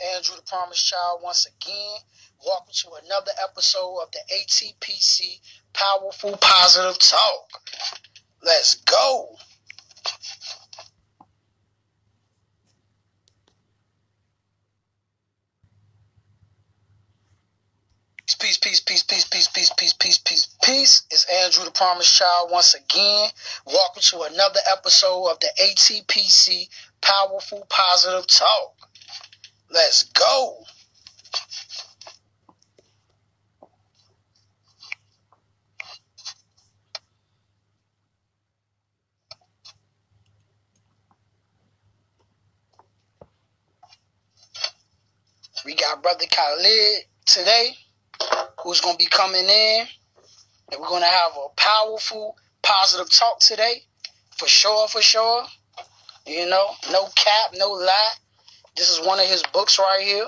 [0.00, 1.98] Andrew the Promised Child once again.
[2.44, 5.40] Welcome to another episode of the ATPC
[5.72, 7.62] Powerful Positive Talk.
[8.42, 9.36] Let's go.
[18.38, 21.02] Peace, peace, peace, peace, peace, peace, peace, peace, peace, peace, peace.
[21.10, 23.30] It's Andrew the Promised Child once again.
[23.66, 26.68] Welcome to another episode of the ATPC
[27.00, 28.75] Powerful Positive Talk.
[29.70, 30.58] Let's go.
[45.64, 47.70] We got Brother Khalid today,
[48.62, 49.86] who's going to be coming in,
[50.70, 53.82] and we're going to have a powerful, positive talk today,
[54.36, 55.42] for sure, for sure.
[56.24, 58.12] You know, no cap, no lie.
[58.76, 60.26] This is one of his books right here.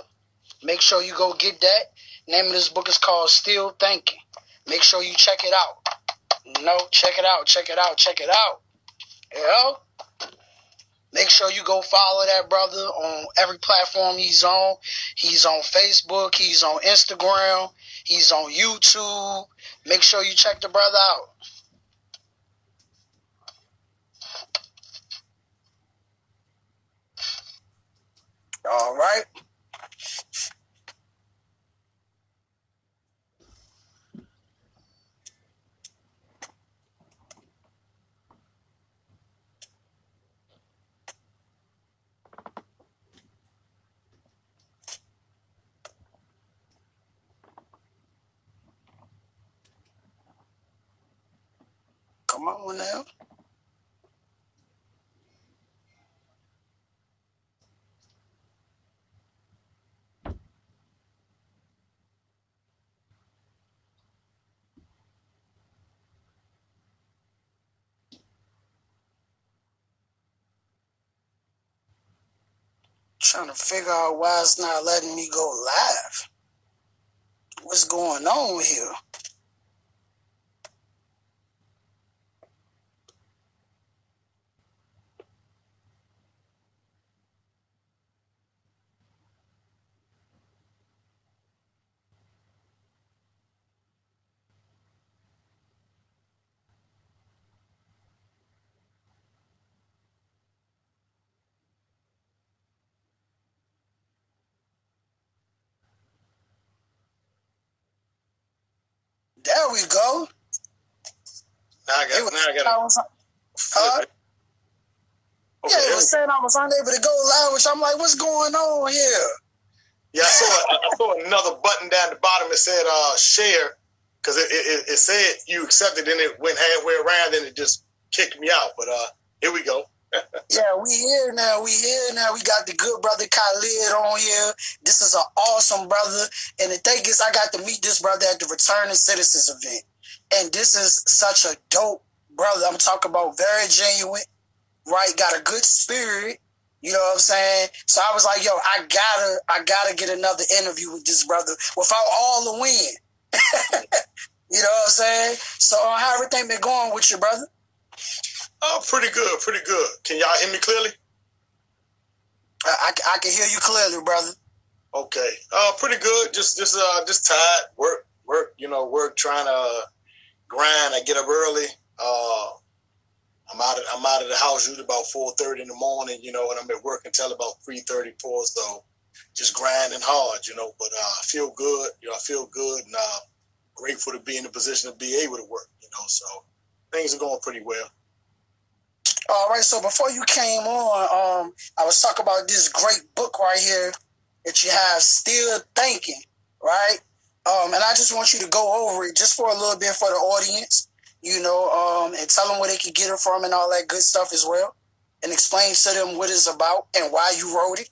[0.62, 1.83] Make sure you go get that.
[2.27, 4.19] Name of this book is called Still Thinking.
[4.67, 6.62] Make sure you check it out.
[6.62, 8.61] No, check it out, check it out, check it out.
[9.34, 9.77] You?
[11.12, 14.77] Make sure you go follow that brother on every platform he's on.
[15.17, 17.70] He's on Facebook, he's on Instagram,
[18.05, 19.47] he's on YouTube.
[19.86, 21.30] Make sure you check the brother out.
[28.70, 29.24] All right.
[52.28, 53.05] Come on now.
[73.30, 76.30] Trying to figure out why it's not letting me go live.
[77.62, 78.90] What's going on here?
[109.68, 110.29] There we go.
[111.89, 112.33] Now I got.
[112.33, 112.67] Now I got.
[112.67, 112.98] I was,
[113.74, 114.05] huh?
[115.64, 118.14] Okay, yeah, it was saying I was unable to go live, which I'm like, what's
[118.14, 119.28] going on here?
[120.14, 120.46] yeah, I saw.
[120.46, 123.77] I saw another button down the bottom that said uh, "share"
[124.23, 127.84] because it, it, it said you accepted, then it went halfway around, and it just
[128.12, 128.70] kicked me out.
[128.78, 129.06] But uh,
[129.43, 129.84] here we go.
[130.50, 131.62] Yeah, we here now.
[131.64, 132.32] We here now.
[132.35, 134.52] We got the good brother Khalid on here.
[134.85, 136.25] This is an awesome brother.
[136.61, 139.85] And the thing is, I got to meet this brother at the Returning Citizens event.
[140.37, 142.05] And this is such a dope
[142.37, 142.64] brother.
[142.70, 144.23] I'm talking about very genuine,
[144.88, 145.12] right?
[145.19, 146.38] Got a good spirit.
[146.82, 147.69] You know what I'm saying?
[147.87, 151.52] So I was like, yo, I gotta, I gotta get another interview with this brother
[151.76, 153.32] without all the win.
[154.50, 155.37] you know what I'm saying?
[155.58, 157.46] So uh, how everything been going with you, brother?
[158.61, 159.88] Oh, pretty good, pretty good.
[160.05, 160.91] Can y'all hear me clearly?
[162.64, 164.31] I, I, I can hear you clearly, brother.
[164.94, 165.31] Okay.
[165.52, 166.32] Uh, pretty good.
[166.32, 167.70] Just, just, uh, just tired.
[167.76, 168.55] Work, work.
[168.58, 169.17] You know, work.
[169.17, 169.82] Trying to
[170.49, 170.94] grind.
[170.94, 171.67] I get up early.
[171.99, 172.50] Uh,
[173.52, 173.79] I'm out.
[173.79, 176.19] Of, I'm out of the house usually about four thirty in the morning.
[176.20, 178.44] You know, and I'm at work until about three thirty four.
[178.44, 178.85] So,
[179.37, 180.46] just grinding hard.
[180.46, 181.90] You know, but uh, I feel good.
[182.02, 183.19] You know, I feel good, and uh,
[183.76, 185.69] grateful to be in the position to be able to work.
[185.82, 186.26] You know, so
[186.93, 187.88] things are going pretty well.
[189.31, 193.38] All right, so before you came on, um, I was talking about this great book
[193.38, 193.93] right here
[194.46, 196.22] that you have, Still Thinking,
[196.62, 196.96] right?
[197.44, 199.92] Um, and I just want you to go over it just for a little bit
[199.92, 200.88] for the audience,
[201.22, 203.86] you know, um, and tell them where they can get it from and all that
[203.86, 204.75] good stuff as well,
[205.22, 207.90] and explain to them what it's about and why you wrote it.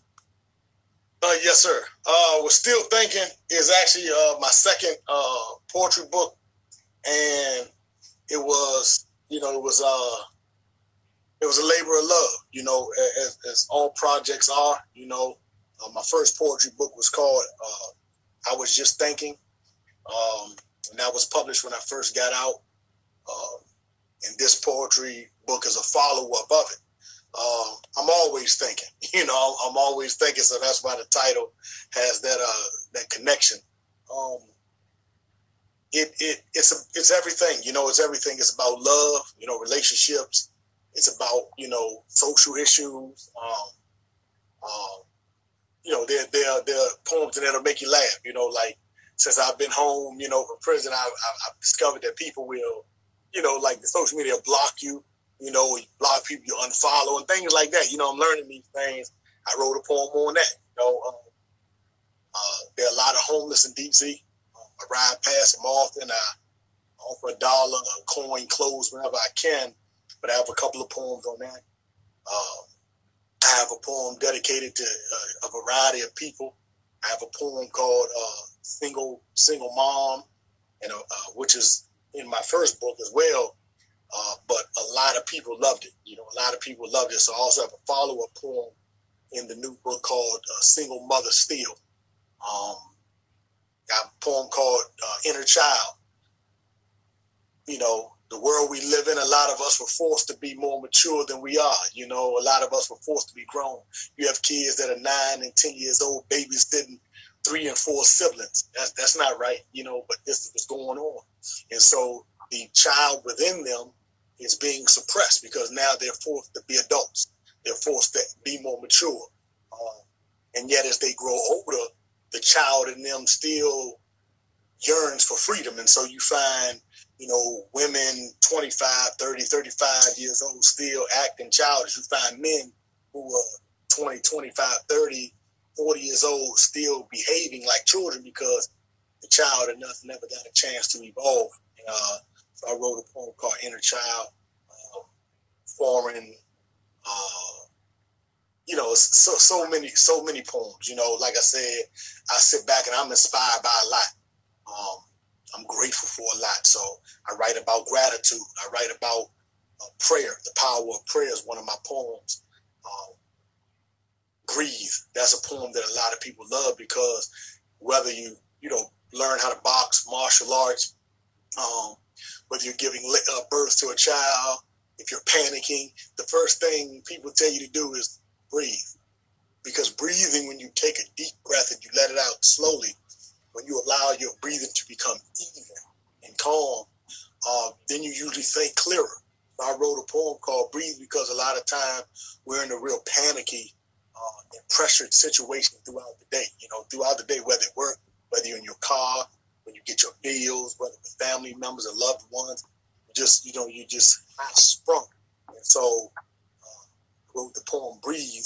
[1.23, 1.83] Uh, yes, sir.
[2.07, 6.35] Uh, was still thinking is actually uh, my second uh, poetry book,
[7.07, 7.69] and
[8.31, 10.25] it was, you know, it was uh,
[11.43, 12.91] it was a labor of love, you know,
[13.21, 14.79] as, as all projects are.
[14.95, 15.39] You know,
[15.85, 19.37] uh, my first poetry book was called uh, "I Was Just Thinking,"
[20.07, 20.55] um,
[20.91, 22.57] and that was published when I first got out.
[23.31, 23.61] Um,
[24.29, 26.79] and this poetry book is a follow up of it.
[27.39, 28.89] uh, I'm always thinking.
[29.15, 30.43] You know, I'm always thinking.
[30.45, 31.53] So that's why the title
[31.95, 33.59] has that uh, that connection.
[34.15, 34.39] Um,
[35.93, 37.61] it it it's a, it's everything.
[37.65, 38.35] You know, it's everything.
[38.39, 39.23] It's about love.
[39.39, 40.51] You know, relationships.
[40.97, 43.31] It's about you know social issues.
[43.41, 43.69] Um,
[44.65, 45.03] um,
[45.85, 48.19] you know, there there there are poems that'll make you laugh.
[48.25, 48.77] You know, like
[49.17, 51.13] since I've been home, you know, from prison, I've,
[51.49, 52.85] I've discovered that people will,
[53.33, 55.05] you know, like the social media block you
[55.41, 57.91] you know, you block people, you unfollow, and things like that.
[57.91, 59.13] You know, I'm learning these things.
[59.47, 60.53] I wrote a poem on that.
[60.79, 61.15] You know, um,
[62.35, 64.11] uh, there are a lot of homeless in DC.
[64.57, 66.11] Um, I ride past them often.
[66.11, 69.75] I offer a dollar, a coin, clothes whenever I can.
[70.21, 71.61] But I have a couple of poems on that.
[72.31, 72.65] Um,
[73.45, 76.57] I have a poem dedicated to uh, a variety of people.
[77.05, 80.25] I have a poem called uh, "Single Single Mom,"
[80.83, 83.57] and uh, which is in my first book as well.
[84.17, 85.93] Uh, but a lot of people loved it.
[86.05, 87.19] You know, a lot of people loved it.
[87.21, 88.71] So I also have a follow up poem
[89.33, 91.79] in the new book called uh, Single Mother Still.
[92.43, 92.77] Um,
[93.89, 95.97] got a poem called uh, Inner Child.
[97.67, 100.55] You know, the world we live in, a lot of us were forced to be
[100.55, 101.75] more mature than we are.
[101.93, 103.79] You know, a lot of us were forced to be grown.
[104.17, 106.99] You have kids that are nine and 10 years old, babysitting
[107.47, 108.69] three and four siblings.
[108.75, 111.23] That's, that's not right, you know, but this is what's going on.
[111.71, 113.93] And so the child within them
[114.41, 117.31] is being suppressed because now they're forced to be adults.
[117.65, 119.21] They're forced to be more mature.
[119.73, 120.03] Uh,
[120.57, 121.85] and yet, as they grow older,
[122.33, 124.01] the child in them still
[124.87, 125.79] yearns for freedom.
[125.79, 126.81] And so you find,
[127.19, 131.97] you know, women 25, 30, 35 years old still acting childish.
[131.97, 132.73] You find men
[133.13, 135.33] who are 20, 25, 30,
[135.77, 138.69] 40 years old still behaving like children because
[139.23, 141.51] the child us never got a chance to evolve.
[141.89, 142.19] Uh,
[142.55, 144.29] so I wrote a poem called Inner Child,
[144.71, 145.03] uh,
[145.79, 146.35] foreign,
[147.07, 147.67] uh,
[148.67, 150.89] you know, so so many so many poems.
[150.89, 151.85] You know, like I said,
[152.31, 154.16] I sit back and I'm inspired by a lot.
[155.55, 156.67] I'm grateful for a lot.
[156.67, 156.81] So
[157.31, 158.41] I write about gratitude.
[158.59, 159.27] I write about
[159.81, 160.33] uh, prayer.
[160.45, 162.43] The power of prayer is one of my poems.
[162.85, 163.15] Um,
[164.55, 164.97] Breathe.
[165.15, 167.31] That's a poem that a lot of people love because
[167.79, 170.95] whether you you know learn how to box, martial arts,
[171.59, 171.95] um,
[172.49, 173.03] whether you're giving
[173.35, 174.59] uh, birth to a child,
[174.99, 178.21] if you're panicking, the first thing people tell you to do is
[178.51, 178.75] breathe.
[179.65, 182.91] Because breathing, when you take a deep breath and you let it out slowly,
[183.57, 185.63] when you allow your breathing to become even
[186.25, 186.85] and calm,
[187.49, 189.09] uh, then you usually think clearer.
[189.59, 192.03] I wrote a poem called Breathe because a lot of time
[192.45, 193.73] we're in a real panicky
[194.15, 196.45] uh, and pressured situation throughout the day.
[196.61, 197.97] You know, throughout the day, whether at work,
[198.29, 199.25] whether you're in your car,
[199.65, 202.63] when you get your bills, whether with family members or loved ones,
[203.17, 205.07] just you know, you just high sprung.
[205.49, 206.13] And so,
[206.63, 206.85] uh,
[207.35, 208.45] wrote the poem "Breathe,"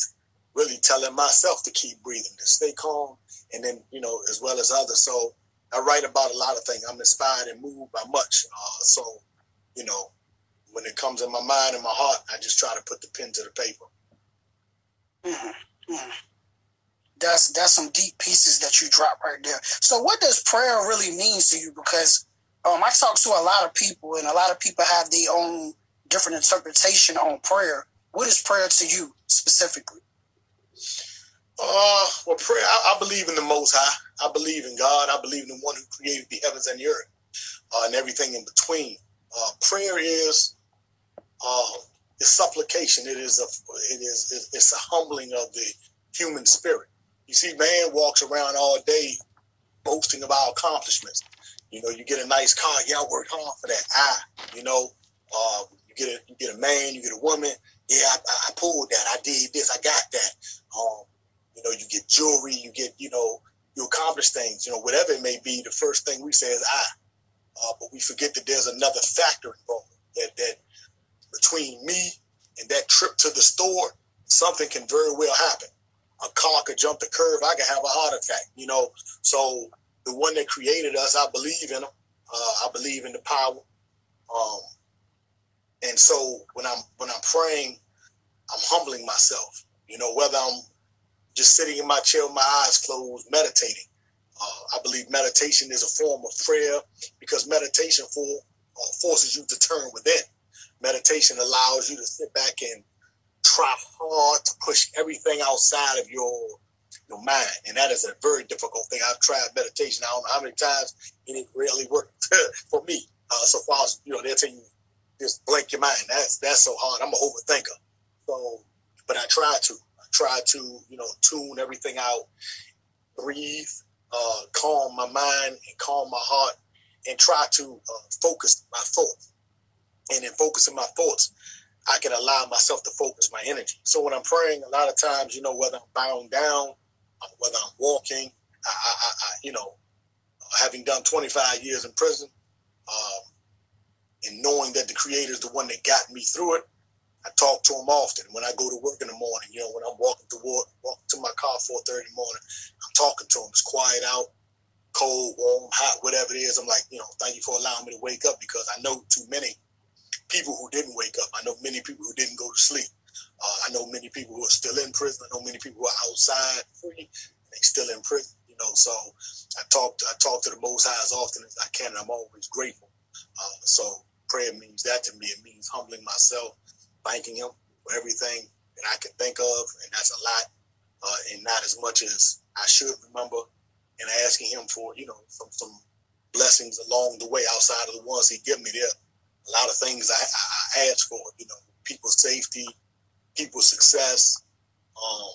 [0.54, 3.16] really telling myself to keep breathing, to stay calm,
[3.52, 5.04] and then you know, as well as others.
[5.04, 5.34] So,
[5.72, 6.84] I write about a lot of things.
[6.88, 8.44] I'm inspired and moved by much.
[8.52, 9.02] Uh, so,
[9.76, 10.10] you know,
[10.72, 13.08] when it comes in my mind and my heart, I just try to put the
[13.16, 13.84] pen to the paper.
[15.24, 15.94] Mm-hmm.
[15.94, 16.10] Mm-hmm
[17.20, 19.60] that's that's some deep pieces that you drop right there.
[19.62, 21.72] So what does prayer really mean to you?
[21.74, 22.26] Because
[22.64, 25.30] um, I talk to a lot of people, and a lot of people have their
[25.32, 25.74] own
[26.08, 27.86] different interpretation on prayer.
[28.12, 30.00] What is prayer to you specifically?
[31.62, 32.62] Uh, well, prayer.
[32.64, 34.26] I, I, believe in the Most High.
[34.26, 35.08] I believe in God.
[35.10, 37.08] I believe in the one who created the heavens and the earth,
[37.74, 38.96] uh, and everything in between.
[39.36, 40.56] Uh, prayer is,
[41.44, 41.72] uh,
[42.18, 43.06] is supplication.
[43.06, 43.44] It is a,
[43.94, 45.66] it is, it's a humbling of the
[46.16, 46.88] human spirit.
[47.26, 49.12] You see, man walks around all day
[49.84, 51.22] boasting about accomplishments.
[51.70, 53.82] You know, you get a nice car, yeah, I worked hard for that.
[53.94, 54.24] Ah,
[54.56, 54.88] you know,
[55.34, 57.50] uh, you get a you get a man, you get a woman,
[57.88, 58.16] yeah, I,
[58.48, 60.30] I pulled that, I did this, I got that.
[60.76, 61.04] Um,
[61.56, 63.40] you know, you get jewelry, you get, you know,
[63.76, 66.64] you accomplish things, you know, whatever it may be, the first thing we say is
[66.70, 66.84] I.
[67.62, 69.94] Uh, but we forget that there's another factor involved.
[70.16, 70.54] That that
[71.32, 72.10] between me
[72.58, 73.90] and that trip to the store,
[74.24, 75.68] something can very well happen
[76.22, 78.90] a car could jump the curve, I could have a heart attack, you know.
[79.22, 79.68] So
[80.04, 81.90] the one that created us, I believe in him.
[82.32, 83.58] Uh, I believe in the power.
[84.34, 84.60] Um,
[85.82, 87.78] and so when I'm when I'm praying,
[88.52, 89.64] I'm humbling myself.
[89.88, 90.60] You know, whether I'm
[91.36, 93.84] just sitting in my chair with my eyes closed, meditating.
[94.40, 96.80] Uh, I believe meditation is a form of prayer
[97.18, 100.22] because meditation for, uh, forces you to turn within.
[100.82, 102.82] Meditation allows you to sit back and
[103.44, 106.48] try hard to push everything outside of your
[107.08, 109.00] your mind, and that is a very difficult thing.
[109.08, 110.04] I've tried meditation.
[110.06, 110.94] I don't know how many times,
[111.26, 112.12] and it really worked
[112.70, 113.04] for me.
[113.30, 114.62] Uh, so far as you know, they're telling you
[115.20, 115.98] just blank your mind.
[116.08, 117.02] That's that's so hard.
[117.02, 117.76] I'm an overthinker.
[118.26, 118.60] So
[119.06, 119.74] but I try to.
[120.12, 122.22] Try to, you know, tune everything out,
[123.16, 123.68] breathe,
[124.12, 126.54] uh, calm my mind and calm my heart,
[127.08, 129.32] and try to uh, focus my thoughts.
[130.12, 131.32] And in focusing my thoughts,
[131.88, 133.78] I can allow myself to focus my energy.
[133.84, 136.70] So when I'm praying, a lot of times, you know, whether I'm bowing down,
[137.22, 138.30] uh, whether I'm walking,
[138.66, 139.74] I, I, I you know,
[140.60, 142.28] having done 25 years in prison,
[142.88, 143.22] um,
[144.28, 146.64] and knowing that the Creator is the one that got me through it,
[147.26, 148.26] I talk to him often.
[148.32, 150.66] When I go to work in the morning, you know, when I'm walking to work,
[150.84, 152.42] walking to my car 4:30 in the morning,
[152.82, 153.50] I'm talking to him.
[153.50, 154.32] It's quiet out,
[154.92, 156.58] cold, warm, hot, whatever it is.
[156.58, 159.04] I'm like, you know, thank you for allowing me to wake up because I know
[159.10, 159.48] too many
[160.28, 161.28] people who didn't wake up.
[161.34, 162.88] I know many people who didn't go to sleep.
[163.42, 165.26] Uh, I know many people who are still in prison.
[165.26, 167.08] I know many people who are outside free.
[167.52, 168.36] They still in prison.
[168.48, 168.92] You know, so
[169.58, 169.98] I talk.
[170.08, 171.88] I talk to the Most High as often as I can.
[171.92, 172.90] And I'm always grateful.
[173.38, 175.26] Uh, so prayer means that to me.
[175.26, 176.56] It means humbling myself,
[177.04, 177.48] thanking Him
[177.84, 180.44] for everything that I can think of, and that's a lot,
[181.02, 183.38] uh, and not as much as I should remember.
[184.00, 185.72] And asking Him for you know some some
[186.32, 188.70] blessings along the way outside of the ones He give me.
[188.72, 188.88] There
[189.48, 192.66] a lot of things I, I ask for, you know, people's safety,
[193.36, 194.42] people's success.
[194.96, 195.30] Um,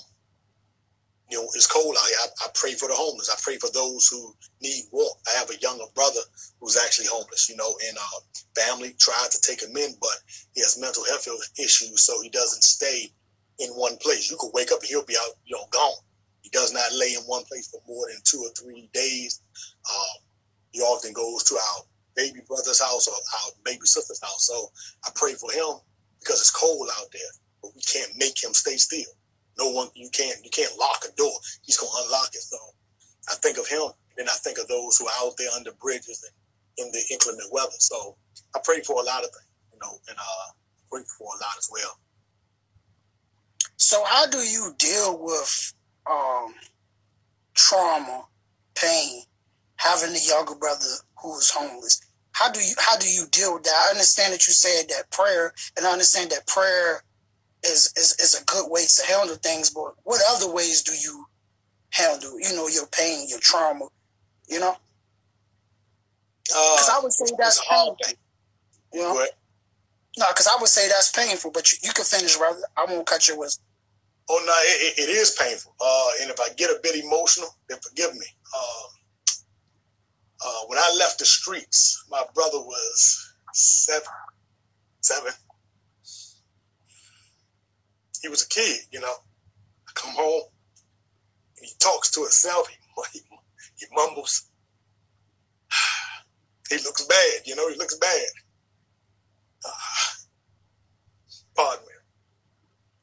[1.29, 2.17] you know, it's cold out here.
[2.21, 3.29] I, I, pray for the homeless.
[3.29, 5.17] I pray for those who need walk.
[5.27, 6.21] I have a younger brother
[6.61, 8.19] who's actually homeless, you know, and uh,
[8.55, 10.17] family tried to take him in, but
[10.53, 11.27] he has mental health
[11.57, 13.11] issues, so he doesn't stay
[13.59, 14.29] in one place.
[14.29, 15.97] You could wake up and he'll be out, you know, gone.
[16.41, 19.41] He does not lay in one place for more than two or three days.
[19.89, 20.21] Um,
[20.71, 21.83] he often goes to our
[22.15, 24.45] baby brother's house or our baby sister's house.
[24.45, 24.71] So
[25.05, 25.79] I pray for him
[26.19, 29.09] because it's cold out there, but we can't make him stay still.
[29.57, 31.31] No one, you can't, you can't lock a door.
[31.63, 32.41] He's going to unlock it.
[32.41, 32.57] So
[33.29, 36.23] I think of him, and I think of those who are out there under bridges
[36.27, 37.77] and in the inclement weather.
[37.79, 38.17] So
[38.55, 40.51] I pray for a lot of things, you know, and uh,
[40.91, 41.97] pray for a lot as well.
[43.77, 45.73] So how do you deal with
[46.09, 46.53] um,
[47.53, 48.25] trauma,
[48.75, 49.23] pain,
[49.77, 50.85] having a younger brother
[51.21, 52.01] who is homeless?
[52.35, 53.85] how do you how do you deal with that?
[53.87, 57.01] I understand that you said that prayer, and I understand that prayer
[57.65, 59.69] is is, is a good way to handle things.
[59.69, 61.25] But what other ways do you
[61.91, 63.87] handle, you know, your pain, your trauma,
[64.47, 64.75] you know?
[66.43, 67.97] Because uh, I would say that's painful.
[68.93, 69.13] You know?
[69.13, 69.31] What?
[70.17, 71.51] No, because I would say that's painful.
[71.51, 72.61] But you, you can finish, brother.
[72.77, 73.63] I won't cut your wisdom.
[74.29, 75.75] Oh no, it, it is painful.
[75.79, 78.25] Uh, and if I get a bit emotional, then forgive me.
[78.55, 78.87] Uh,
[80.45, 84.07] uh, when I left the streets, my brother was seven.
[85.01, 85.31] Seven.
[88.25, 89.13] He was a kid, you know.
[89.87, 90.45] I come home
[91.57, 92.67] and he talks to himself.
[92.67, 92.75] He,
[93.13, 93.21] he,
[93.75, 94.49] he mumbles.
[96.71, 97.69] He looks bad, you know.
[97.69, 98.25] He looks bad.
[99.63, 99.69] Uh,
[101.55, 101.93] pardon me.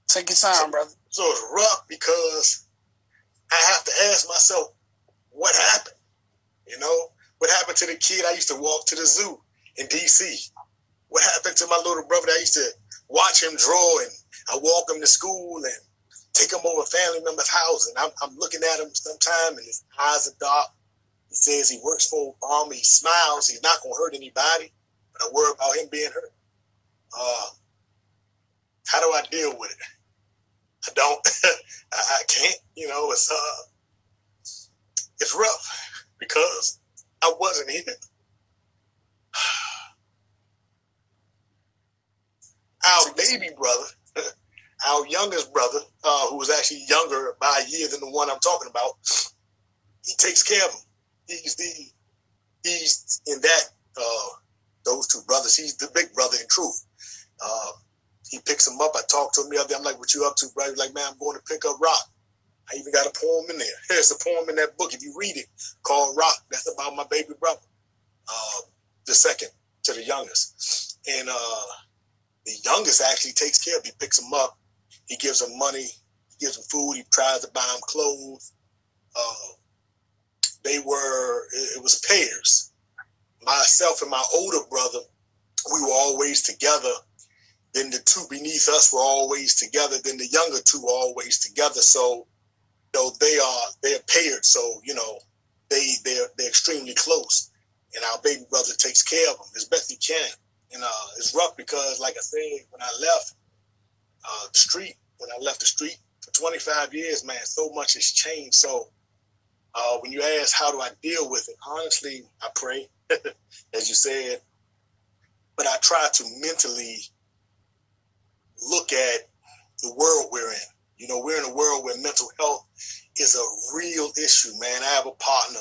[0.09, 0.91] Take your time, so, brother.
[1.11, 2.67] So it's rough because
[3.53, 4.71] I have to ask myself,
[5.31, 5.95] what happened?
[6.67, 9.41] You know, what happened to the kid I used to walk to the zoo
[9.77, 10.51] in DC?
[11.11, 12.69] What happened to my little brother I used to
[13.09, 14.11] watch him draw and
[14.51, 15.75] I walk him to school and
[16.33, 19.85] take him over family members' house and I'm, I'm looking at him sometime and his
[20.01, 20.69] eyes are dark.
[21.29, 22.75] He says he works for Obama.
[22.75, 23.49] He smiles.
[23.49, 24.73] He's not going to hurt anybody.
[25.13, 26.33] But I worry about him being hurt.
[27.19, 27.47] Uh,
[28.87, 29.77] how do I deal with it?
[30.89, 31.29] I don't.
[31.93, 32.57] I, I, can't.
[32.77, 33.63] You know, it's uh,
[35.21, 36.81] it's rough because
[37.23, 37.83] I wasn't here.
[42.85, 43.87] Our baby brother,
[44.89, 48.41] our youngest brother, uh, who was actually younger by a year than the one I'm
[48.41, 48.93] talking about,
[50.05, 50.81] he takes care of him.
[51.29, 51.91] He's the
[52.65, 53.63] he's in that
[53.97, 54.29] uh,
[54.85, 55.57] those two brothers.
[55.57, 56.85] He's the big brother in truth.
[57.43, 57.73] Uh,
[58.29, 58.93] he picks him up.
[58.95, 59.75] I talked to him the other day.
[59.77, 61.81] I'm like, "What you up to, bro?" He's like, "Man, I'm going to pick up
[61.81, 62.11] Rock."
[62.73, 63.67] I even got a poem in there.
[63.89, 65.47] There's a poem in that book if you read it
[65.83, 66.37] called Rock.
[66.51, 67.61] That's about my baby brother,
[68.29, 68.61] uh,
[69.07, 69.49] the second
[69.85, 70.99] to the youngest.
[71.09, 71.65] And uh,
[72.47, 73.93] the youngest actually takes care of him.
[73.93, 74.59] He picks him up.
[75.07, 75.85] He gives them money.
[75.85, 76.95] He gives them food.
[76.97, 78.53] He tries to buy them clothes.
[79.15, 79.53] Uh,
[80.65, 82.73] they were, it was pairs.
[83.43, 85.01] Myself and my older brother,
[85.73, 86.93] we were always together.
[87.75, 89.97] Then the two beneath us were always together.
[90.03, 91.81] Then the younger two were always together.
[91.81, 92.27] So
[92.95, 95.19] know, they are they're paired, so you know
[95.71, 97.51] they they're they're extremely close,
[97.95, 100.31] and our baby brother takes care of them as best he can.
[100.73, 103.35] And uh, it's rough because, like I said, when I left
[104.25, 108.55] uh, street, when I left the street for 25 years, man, so much has changed.
[108.55, 108.89] So
[109.75, 112.89] uh, when you ask how do I deal with it, honestly, I pray,
[113.75, 114.41] as you said,
[115.57, 116.99] but I try to mentally
[118.71, 119.29] look at
[119.83, 120.59] the world we're in.
[120.97, 122.67] You know, we're in a world where mental health
[123.19, 124.83] is a real issue, man.
[124.83, 125.61] I have a partner,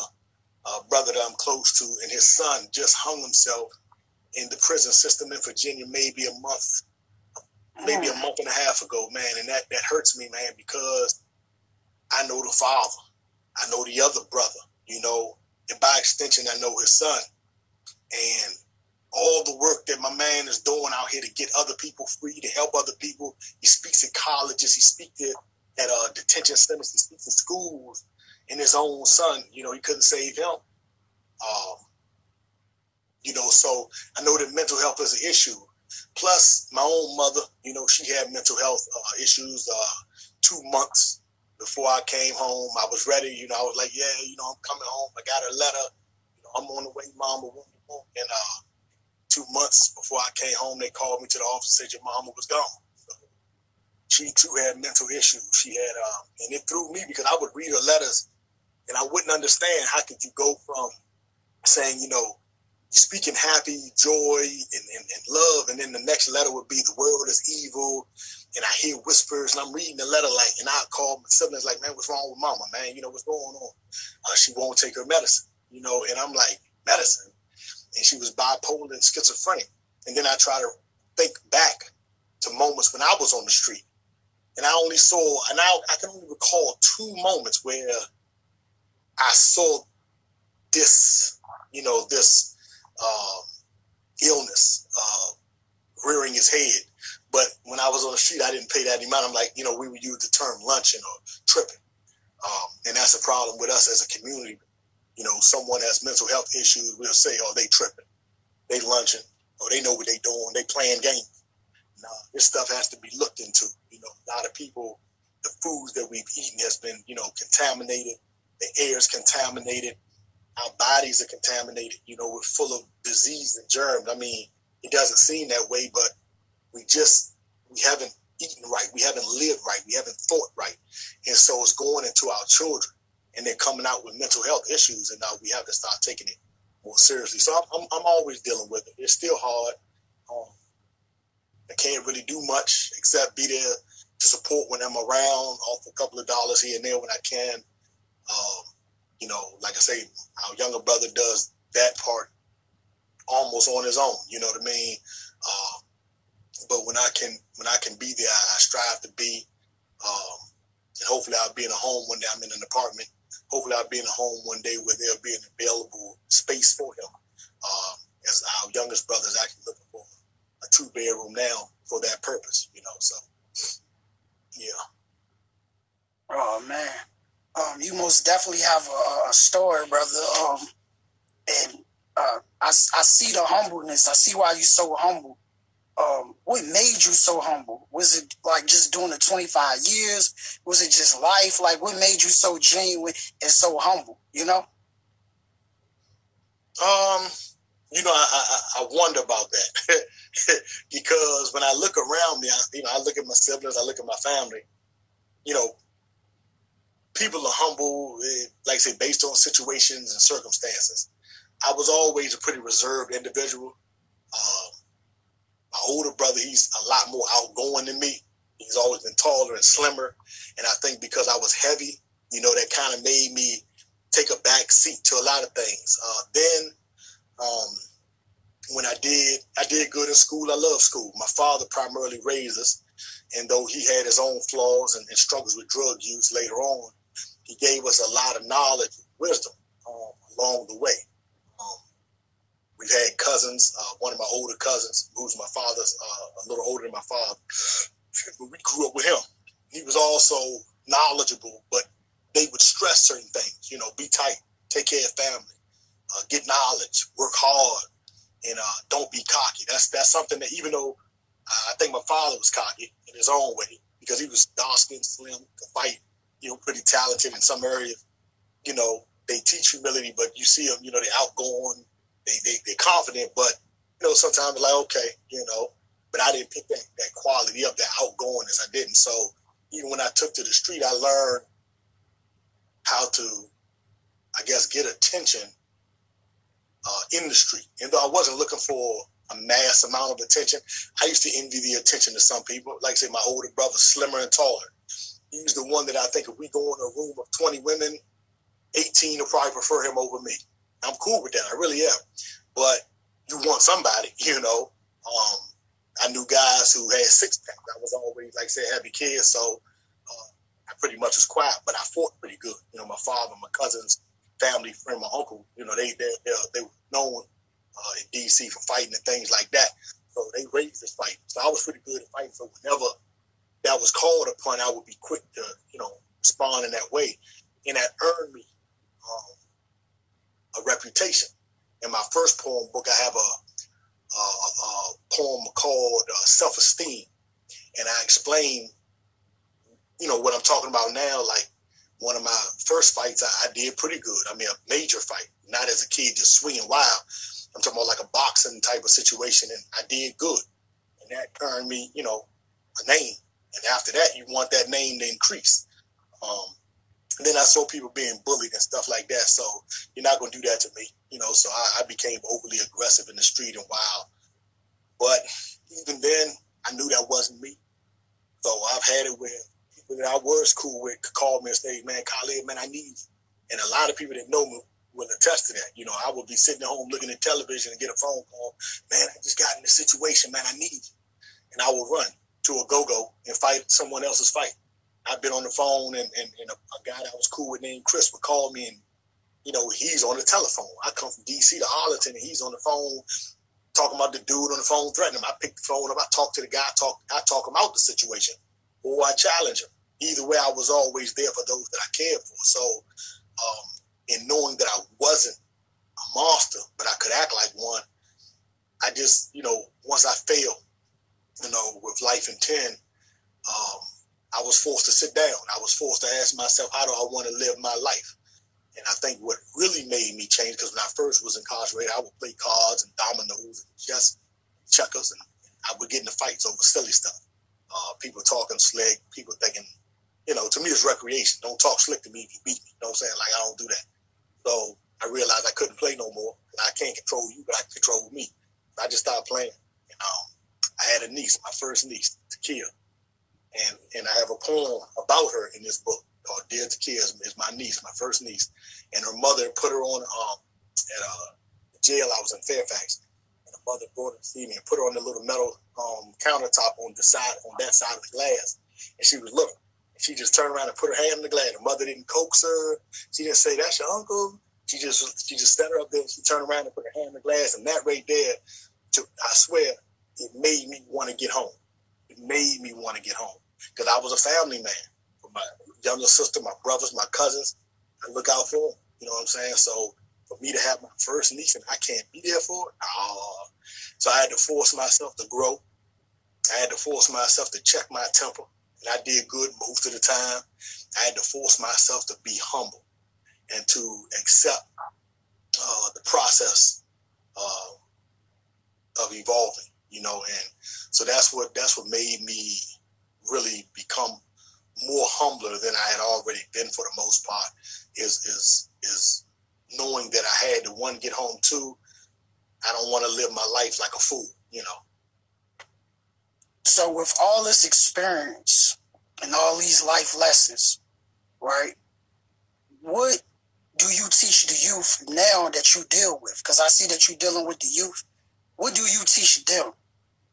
[0.66, 3.72] a brother that I'm close to, and his son just hung himself
[4.36, 6.84] in the prison system in Virginia maybe a month,
[7.86, 9.34] maybe a month and a half ago, man.
[9.40, 11.24] And that, that hurts me, man, because
[12.12, 13.02] I know the father.
[13.58, 15.38] I know the other brother, you know,
[15.70, 17.20] and by extension, I know his son.
[18.14, 18.56] And
[19.14, 22.40] all the work that my man is doing out here to get other people free,
[22.40, 23.36] to help other people.
[23.60, 28.06] He speaks at colleges, he speaks at, at uh, detention centers, he speaks in schools.
[28.50, 30.46] And his own son, you know, he couldn't save him.
[30.46, 31.76] Um,
[33.24, 35.56] you know, so I know that mental health is an issue.
[36.16, 39.94] Plus, my own mother, you know, she had mental health uh, issues uh,
[40.42, 41.22] two months
[41.60, 42.72] before I came home.
[42.82, 45.12] I was ready, you know, I was like, yeah, you know, I'm coming home.
[45.18, 45.88] I got a letter.
[46.36, 47.50] You know, I'm on the way, mama.
[47.90, 48.58] And uh,
[49.30, 52.04] two months before I came home, they called me to the office and said your
[52.04, 52.82] mama was gone.
[54.08, 55.50] She too had mental issues.
[55.54, 58.28] She had, uh, and it threw me because I would read her letters
[58.90, 60.90] and I wouldn't understand how could you go from
[61.66, 62.38] saying, you know,
[62.92, 66.94] speaking happy, joy, and, and, and, love, and then the next letter would be the
[66.98, 68.08] world is evil,
[68.56, 71.66] and I hear whispers, and I'm reading the letter like, and I call my siblings
[71.66, 72.96] like, man, what's wrong with mama, man?
[72.96, 73.72] You know what's going on?
[74.26, 77.32] Uh, she won't take her medicine, you know, and I'm like, medicine,
[77.96, 79.70] and she was bipolar and schizophrenic,
[80.06, 80.70] and then I try to
[81.16, 81.92] think back
[82.42, 83.84] to moments when I was on the street,
[84.58, 87.88] and I only saw, and I, I can only recall two moments where
[89.18, 89.80] I saw
[90.74, 91.40] this,
[91.72, 92.51] you know, this
[93.02, 93.42] um,
[94.22, 96.82] illness uh, rearing his head.
[97.32, 99.28] But when I was on the street, I didn't pay that amount.
[99.28, 101.18] I'm like, you know, we would use the term lunching or
[101.48, 101.82] tripping.
[102.44, 104.58] Um, and that's a problem with us as a community.
[105.16, 108.06] You know, someone has mental health issues, we'll say, oh, they tripping,
[108.70, 109.22] they lunching,
[109.60, 111.44] or they know what they doing, they playing games.
[112.02, 113.66] Nah, this stuff has to be looked into.
[113.92, 115.00] You know, a lot of people,
[115.44, 118.16] the foods that we've eaten has been, you know, contaminated.
[118.60, 119.96] The air is contaminated
[120.64, 124.08] our bodies are contaminated, you know, we're full of disease and germs.
[124.10, 124.46] I mean,
[124.84, 126.10] it doesn't seem that way, but
[126.74, 127.36] we just
[127.70, 130.76] we haven't eaten right, we haven't lived right, we haven't thought right,
[131.28, 132.92] and so it's going into our children,
[133.38, 136.28] and they're coming out with mental health issues, and now we have to start taking
[136.28, 136.38] it
[136.84, 137.40] more seriously.
[137.40, 138.94] So I'm I'm, I'm always dealing with it.
[138.98, 139.76] It's still hard.
[140.32, 140.54] Um,
[141.70, 143.76] I can't really do much except be there
[144.20, 147.18] to support when I'm around, offer a couple of dollars here and there when I
[147.24, 147.56] can.
[148.30, 148.64] Um,
[149.22, 150.04] you know, like I say,
[150.50, 152.32] our younger brother does that part
[153.28, 154.16] almost on his own.
[154.28, 154.98] You know what I mean?
[155.46, 155.78] Uh,
[156.68, 159.46] but when I can when I can be there, I, I strive to be.
[160.06, 160.38] Um,
[161.00, 162.28] and hopefully, I'll be in a home one day.
[162.36, 163.08] I'm in an apartment.
[163.48, 166.92] Hopefully, I'll be in a home one day where there'll be an available space for
[166.94, 167.10] him.
[167.64, 167.94] Uh,
[168.28, 170.02] as our youngest brother is actually looking for
[170.64, 172.70] a two bedroom now for that purpose.
[172.74, 173.16] You know, so
[174.58, 174.82] yeah.
[176.30, 177.11] Oh man.
[177.56, 180.20] Um, you most definitely have a, a story, brother.
[180.42, 180.60] Um,
[181.50, 181.78] and
[182.16, 184.08] uh, I, I see the humbleness.
[184.08, 185.38] I see why you're so humble.
[185.98, 187.88] Um, what made you so humble?
[187.92, 190.60] Was it like just doing the 25 years?
[190.66, 191.60] Was it just life?
[191.62, 194.20] Like, what made you so genuine and so humble?
[194.34, 194.66] You know?
[196.82, 197.28] Um,
[197.92, 198.44] you know, I,
[198.78, 200.02] I, I wonder about that
[200.92, 203.84] because when I look around me, I, you know, I look at my siblings, I
[203.84, 204.62] look at my family.
[205.46, 205.76] You know,
[207.16, 211.10] people are humble, eh, like I say, based on situations and circumstances.
[211.68, 213.78] I was always a pretty reserved individual.
[214.34, 214.72] Um,
[215.72, 218.18] my older brother, he's a lot more outgoing than me.
[218.58, 220.16] He's always been taller and slimmer.
[220.58, 222.00] And I think because I was heavy,
[222.32, 223.58] you know, that kind of made me
[224.12, 226.00] take a back seat to a lot of things.
[226.04, 226.72] Uh, then,
[227.40, 227.70] um,
[228.74, 230.52] when I did, I did good in school.
[230.52, 231.12] I love school.
[231.16, 232.84] My father primarily raised us.
[233.38, 236.92] And though he had his own flaws and, and struggles with drug use later on,
[237.52, 239.52] he gave us a lot of knowledge and wisdom
[239.86, 240.96] um, along the way.
[241.60, 241.80] Um,
[242.80, 246.64] we've had cousins, uh, one of my older cousins, who's my father's uh, a little
[246.64, 247.40] older than my father.
[248.40, 249.20] we grew up with him.
[249.70, 251.84] He was also knowledgeable, but
[252.34, 253.70] they would stress certain things.
[253.70, 255.60] You know, be tight, take care of family,
[256.16, 257.84] uh, get knowledge, work hard,
[258.48, 259.66] and uh, don't be cocky.
[259.68, 260.96] That's that's something that even though
[261.50, 265.06] I think my father was cocky in his own way because he was dark skinned,
[265.06, 266.00] slim, could fight,
[266.42, 268.06] you know, pretty talented in some areas.
[268.66, 271.86] You know, they teach humility, but you see them, you know, they're outgoing,
[272.26, 273.54] they, they, they're confident, but,
[274.02, 275.70] you know, sometimes like, okay, you know,
[276.12, 278.60] but I didn't pick that, that quality up, that outgoingness.
[278.62, 278.96] I didn't.
[278.96, 279.12] So
[279.72, 281.46] even when I took to the street, I learned
[282.84, 283.44] how to,
[284.38, 285.48] I guess, get attention
[286.86, 287.68] uh, in the street.
[287.80, 290.60] And though I wasn't looking for a mass amount of attention.
[291.02, 292.78] I used to envy the attention of some people.
[292.82, 294.74] Like I say, my older brother, slimmer and taller.
[295.32, 297.98] He's the one that I think if we go in a room of 20 women,
[298.76, 300.34] 18 will probably prefer him over me.
[300.84, 301.44] I'm cool with that.
[301.52, 302.00] I really am.
[302.56, 302.80] But
[303.30, 304.72] you want somebody, you know.
[305.02, 305.38] Um,
[306.04, 307.56] I knew guys who had six pack.
[307.76, 309.28] I was always, like I said, happy kids.
[309.28, 309.62] So
[310.10, 310.30] uh,
[310.70, 312.56] I pretty much was quiet, but I fought pretty good.
[312.74, 314.02] You know, my father, my cousins,
[314.40, 317.24] family, friend, my uncle, you know, they, they, they, they were known
[317.78, 318.50] uh, in D.C.
[318.50, 319.68] for fighting and things like that.
[320.10, 321.18] So they raised this fight.
[321.28, 322.32] So I was pretty good at fighting.
[322.34, 322.86] So whenever
[323.64, 325.44] that was called upon, I would be quick to,
[325.74, 327.18] you know, respond in that way.
[327.68, 328.46] And that earned me
[329.10, 331.30] um, a reputation.
[331.84, 333.20] In my first poem book, I have a,
[334.18, 337.06] a, a poem called uh, Self Esteem.
[337.78, 338.70] And I explain,
[340.00, 341.26] you know, what I'm talking about now.
[341.28, 341.46] Like
[342.00, 344.26] one of my first fights, I, I did pretty good.
[344.32, 347.02] I mean, a major fight, not as a kid just swinging wild.
[347.56, 349.50] I'm talking about like a boxing type of situation.
[349.52, 350.40] And I did good.
[351.02, 352.26] And that earned me, you know,
[352.84, 353.14] a name.
[353.56, 355.68] And after that, you want that name to increase.
[356.24, 356.56] Um,
[357.20, 359.28] and then I saw people being bullied and stuff like that.
[359.28, 359.44] So
[359.96, 361.34] you're not going to do that to me, you know.
[361.34, 364.06] So I, I, became overly aggressive in the street and wild.
[365.00, 365.20] But
[365.82, 366.28] even then,
[366.66, 367.58] I knew that wasn't me.
[368.42, 369.30] So I've had it where
[369.76, 372.68] people that I was cool with could call me and say, "Man, Khalid, man, I
[372.68, 373.10] need you."
[373.52, 374.62] And a lot of people that know me
[374.94, 375.72] will attest to that.
[375.76, 378.24] You know, I would be sitting at home looking at television and get a phone
[378.32, 378.56] call,
[378.90, 380.44] "Man, I just got in this situation, man.
[380.48, 380.96] I need you,"
[381.52, 382.08] and I will run
[382.44, 384.54] to a go-go and fight someone else's fight.
[385.06, 387.50] I've been on the phone and, and, and a, a, guy that I was cool
[387.50, 388.78] with named Chris would call me and,
[389.46, 390.70] you know, he's on the telephone.
[390.86, 393.02] I come from DC to Arlington and he's on the phone
[393.74, 395.26] talking about the dude on the phone threatening him.
[395.28, 397.56] I pick the phone up, I talk to the guy, I talk, I talk him
[397.58, 398.36] out the situation
[398.84, 399.70] or I challenge him.
[400.02, 402.38] Either way, I was always there for those that I cared for.
[402.44, 403.66] So, um,
[404.08, 405.38] in knowing that I wasn't
[405.98, 407.82] a monster, but I could act like one,
[408.84, 410.62] I just, you know, once I failed,
[411.44, 412.58] you know, with life in 10,
[413.50, 413.80] um,
[414.34, 415.42] I was forced to sit down.
[415.54, 418.16] I was forced to ask myself, how do I want to live my life?
[418.78, 422.00] And I think what really made me change, because when I first was incarcerated, I
[422.00, 424.20] would play cards and dominoes and just
[424.72, 425.20] checkers, and
[425.68, 427.20] I would get into fights over silly stuff.
[427.68, 429.64] Uh, people talking slick, people thinking,
[430.28, 431.40] you know, to me it's recreation.
[431.44, 432.72] Don't talk slick to me if you beat me.
[432.72, 433.20] You know what I'm saying?
[433.20, 433.86] Like I don't do that.
[434.48, 436.36] So I realized I couldn't play no more.
[436.60, 438.28] I can't control you, but I control me.
[438.82, 439.52] I just stopped playing.
[439.92, 440.31] And um,
[440.82, 442.66] I had a niece, my first niece, Takia
[443.56, 447.36] and and I have a poem about her in this book called Dear Takia is
[447.38, 448.52] my niece, my first niece,
[448.94, 450.38] and her mother put her on um,
[450.78, 452.06] at a jail.
[452.06, 453.02] I was in Fairfax,
[453.46, 455.58] and her mother brought her to see me and put her on the little metal
[455.78, 458.60] um, countertop on the side on that side of the glass,
[458.98, 459.60] and she was looking.
[459.96, 461.52] And she just turned around and put her hand in the glass.
[461.52, 462.78] Her mother didn't coax her.
[463.12, 466.08] She didn't say, "That's your uncle." She just she just set her up there.
[466.08, 468.36] She turned around and put her hand in the glass, and that right there,
[468.94, 469.74] to, I swear,
[470.22, 471.54] it made me want to get home.
[472.10, 473.38] It made me want to get home
[473.70, 474.74] because I was a family man.
[475.34, 475.42] My
[475.84, 477.56] younger sister, my brothers, my cousins,
[478.08, 478.80] I look out for them.
[479.00, 479.56] You know what I'm saying?
[479.56, 479.96] So
[480.28, 483.46] for me to have my first niece and I can't be there for it, oh.
[483.98, 485.62] so I had to force myself to grow.
[486.56, 488.44] I had to force myself to check my temper,
[488.84, 490.42] and I did good most of the time.
[491.00, 492.84] I had to force myself to be humble
[493.54, 496.84] and to accept uh, the process
[497.38, 499.71] uh, of evolving.
[499.92, 502.58] You know, and so that's what that's what made me
[503.30, 504.12] really become
[504.88, 507.46] more humbler than I had already been for the most part
[507.98, 509.26] is is is
[509.78, 511.78] knowing that I had to one get home too.
[512.68, 515.66] I don't want to live my life like a fool, you know.
[516.64, 518.78] So with all this experience
[519.24, 520.80] and all these life lessons,
[521.42, 521.74] right?
[522.82, 523.22] What
[523.78, 526.38] do you teach the youth now that you deal with?
[526.38, 528.04] Because I see that you're dealing with the youth.
[528.56, 529.72] What do you teach them?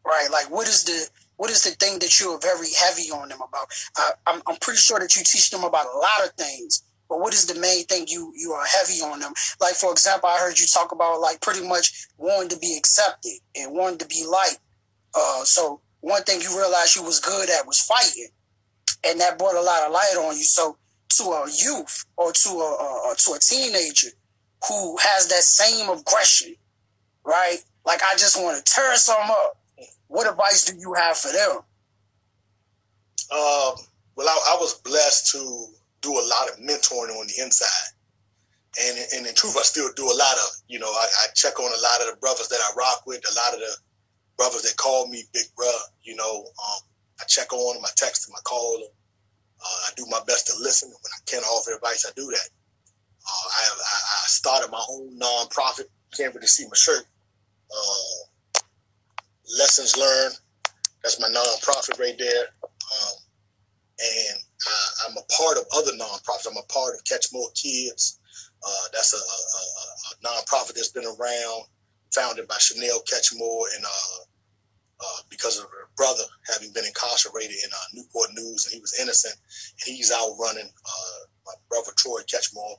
[0.09, 0.29] Right?
[0.33, 3.41] Like what is the what is the thing that you are very heavy on them
[3.47, 3.69] about?
[3.97, 7.21] I, I'm, I'm pretty sure that you teach them about a lot of things, but
[7.21, 9.35] what is the main thing you you are heavy on them?
[9.61, 13.39] Like for example, I heard you talk about like pretty much wanting to be accepted
[13.55, 14.61] and wanting to be liked.
[15.15, 18.29] Uh, so one thing you realized you was good at was fighting,
[19.07, 20.45] and that brought a lot of light on you.
[20.45, 20.79] So
[21.19, 24.09] to a youth or to a, to a teenager
[24.69, 26.55] who has that same aggression,
[27.25, 27.59] right?
[27.85, 29.58] Like I just want to tear some up
[30.09, 31.59] what advice do you have for them?
[33.31, 33.75] Um,
[34.17, 35.67] well, I, I, was blessed to
[36.01, 37.93] do a lot of mentoring on the inside.
[38.81, 41.61] And, and in truth, I still do a lot of, you know, I, I, check
[41.61, 43.77] on a lot of the brothers that I rock with, a lot of the
[44.39, 46.81] brothers that call me big bruh, you know, um,
[47.21, 48.89] I check on them, I text them, I call them.
[49.61, 50.89] Uh, I do my best to listen.
[50.89, 52.49] When I can't offer advice, I do that.
[53.27, 55.91] Uh, I, I, started my own nonprofit.
[56.17, 57.05] Can't really see my shirt.
[57.71, 58.08] Uh,
[59.57, 60.35] Lessons Learned.
[61.03, 62.45] That's my nonprofit right there.
[62.65, 63.17] Um,
[63.99, 66.47] and I, am a part of other nonprofits.
[66.49, 68.21] I'm a part of Catch More Kids.
[68.63, 69.63] Uh, that's a, a, a,
[70.11, 71.63] a, nonprofit that's been around,
[72.13, 74.21] founded by Chanel Catchmore, and uh,
[75.01, 78.99] uh, because of her brother having been incarcerated in uh, Newport News, and he was
[79.01, 79.35] innocent,
[79.87, 80.67] and he's out running.
[80.67, 82.79] Uh, my brother Troy Catchmore.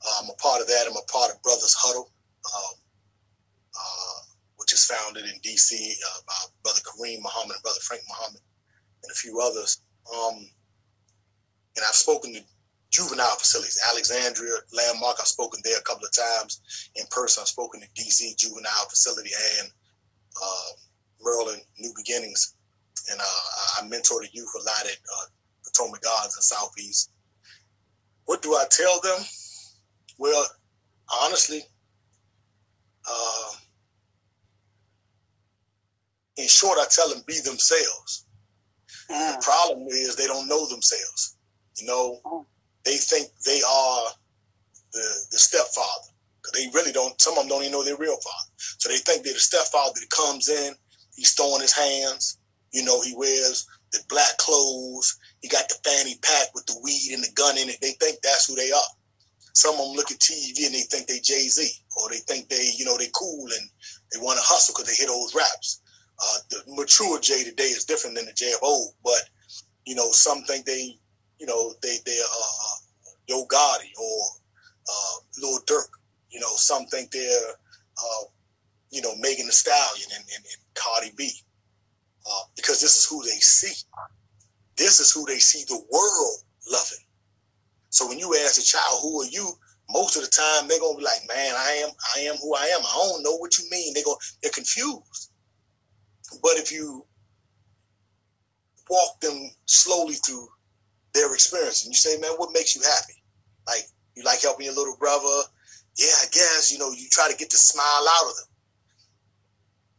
[0.00, 0.86] Uh, I'm a part of that.
[0.88, 2.10] I'm a part of Brothers Huddle,
[2.56, 2.74] um,
[4.70, 5.94] which is founded in D.C.
[6.28, 8.40] by Brother Kareem Muhammad and Brother Frank Muhammad,
[9.02, 9.82] and a few others.
[10.14, 10.46] Um,
[11.76, 12.40] and I've spoken to
[12.92, 15.16] juvenile facilities, Alexandria, Landmark.
[15.18, 16.60] I've spoken there a couple of times
[16.94, 17.42] in person.
[17.42, 19.68] I've spoken to DC juvenile facility and
[20.40, 20.70] uh,
[21.20, 22.54] Maryland New Beginnings,
[23.10, 25.26] and uh, I mentor the youth a lot at uh,
[25.66, 27.10] Potomac Gardens and Southeast.
[28.26, 29.18] What do I tell them?
[30.16, 30.46] Well,
[31.24, 31.62] honestly,
[33.10, 33.50] uh,
[36.42, 38.26] in short, I tell them be themselves.
[39.10, 39.36] Mm.
[39.36, 41.36] The problem is they don't know themselves.
[41.78, 42.44] You know, mm.
[42.84, 44.02] they think they are
[44.92, 46.10] the the stepfather.
[46.42, 47.20] Cause they really don't.
[47.20, 48.50] Some of them don't even know their real father.
[48.56, 50.74] So they think they're the stepfather that comes in.
[51.14, 52.38] He's throwing his hands.
[52.72, 55.18] You know, he wears the black clothes.
[55.42, 57.78] He got the fanny pack with the weed and the gun in it.
[57.82, 58.92] They think that's who they are.
[59.52, 62.48] Some of them look at TV and they think they Jay Z, or they think
[62.48, 63.68] they, you know, they cool and
[64.12, 65.82] they want to hustle because they hear those raps.
[66.22, 69.22] Uh, the mature Jay today is different than the Jay of old, but
[69.86, 70.98] you know, some think they
[71.38, 72.76] you know, they they are uh
[73.26, 74.28] Yo Gotti or
[74.88, 75.88] uh Lil Durk.
[76.30, 77.50] You know, some think they're
[77.98, 78.24] uh,
[78.90, 81.30] you know, Megan Thee Stallion and, and, and Cardi B.
[82.26, 83.74] Uh, because this is who they see.
[84.76, 86.38] This is who they see the world
[86.70, 87.04] loving.
[87.90, 89.50] So when you ask a child, who are you?
[89.90, 92.66] Most of the time they're gonna be like, man, I am I am who I
[92.66, 92.80] am.
[92.80, 93.92] I don't know what you mean.
[93.94, 95.29] They go they're confused.
[96.42, 97.04] But if you
[98.90, 100.48] walk them slowly through
[101.14, 101.84] their experience.
[101.84, 103.22] And you say, man, what makes you happy?
[103.66, 103.84] Like,
[104.16, 105.42] you like helping your little brother?
[105.96, 108.46] Yeah, I guess, you know, you try to get the smile out of them.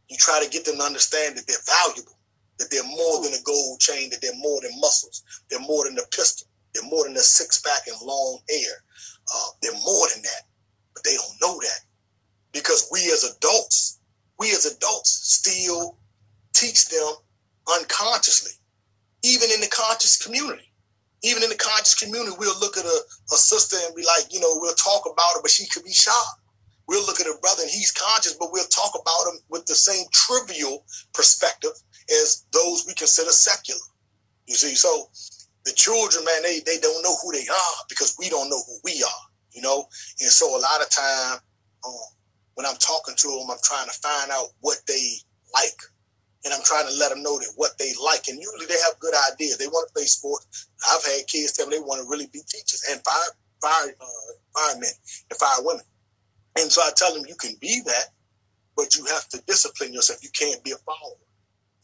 [0.08, 2.18] You try to get them to understand that they're valuable,
[2.58, 5.98] that they're more than a gold chain, that they're more than muscles, they're more than
[5.98, 8.84] a pistol, they're more than a six pack and long hair.
[9.34, 10.42] Uh, they're more than that,
[10.92, 11.80] but they don't know that
[12.52, 14.00] because we as adults,
[14.38, 15.96] we as adults still
[16.52, 17.14] teach them
[17.78, 18.52] unconsciously,
[19.24, 20.72] even in the conscious community
[21.22, 22.98] even in the conscious community, we'll look at a,
[23.32, 25.92] a sister and be like, you know, we'll talk about her, but she could be
[25.92, 26.10] shy.
[26.88, 29.74] We'll look at a brother and he's conscious, but we'll talk about him with the
[29.74, 30.84] same trivial
[31.14, 31.70] perspective
[32.10, 33.80] as those we consider secular.
[34.46, 35.08] You see, so
[35.64, 38.78] the children, man, they, they don't know who they are because we don't know who
[38.82, 39.86] we are, you know?
[40.20, 41.38] And so a lot of time
[41.86, 41.94] um,
[42.54, 45.14] when I'm talking to them, I'm trying to find out what they
[45.54, 45.78] like
[46.44, 48.26] and I'm trying to let them know that what they like.
[48.28, 49.58] And usually they have good ideas.
[49.58, 50.68] They want to play sports.
[50.90, 54.32] I've had kids tell me they want to really be teachers and fire, fire, uh,
[54.54, 54.90] firemen
[55.30, 55.86] and fire women.
[56.58, 58.12] And so I tell them you can be that,
[58.76, 60.22] but you have to discipline yourself.
[60.22, 61.22] You can't be a follower.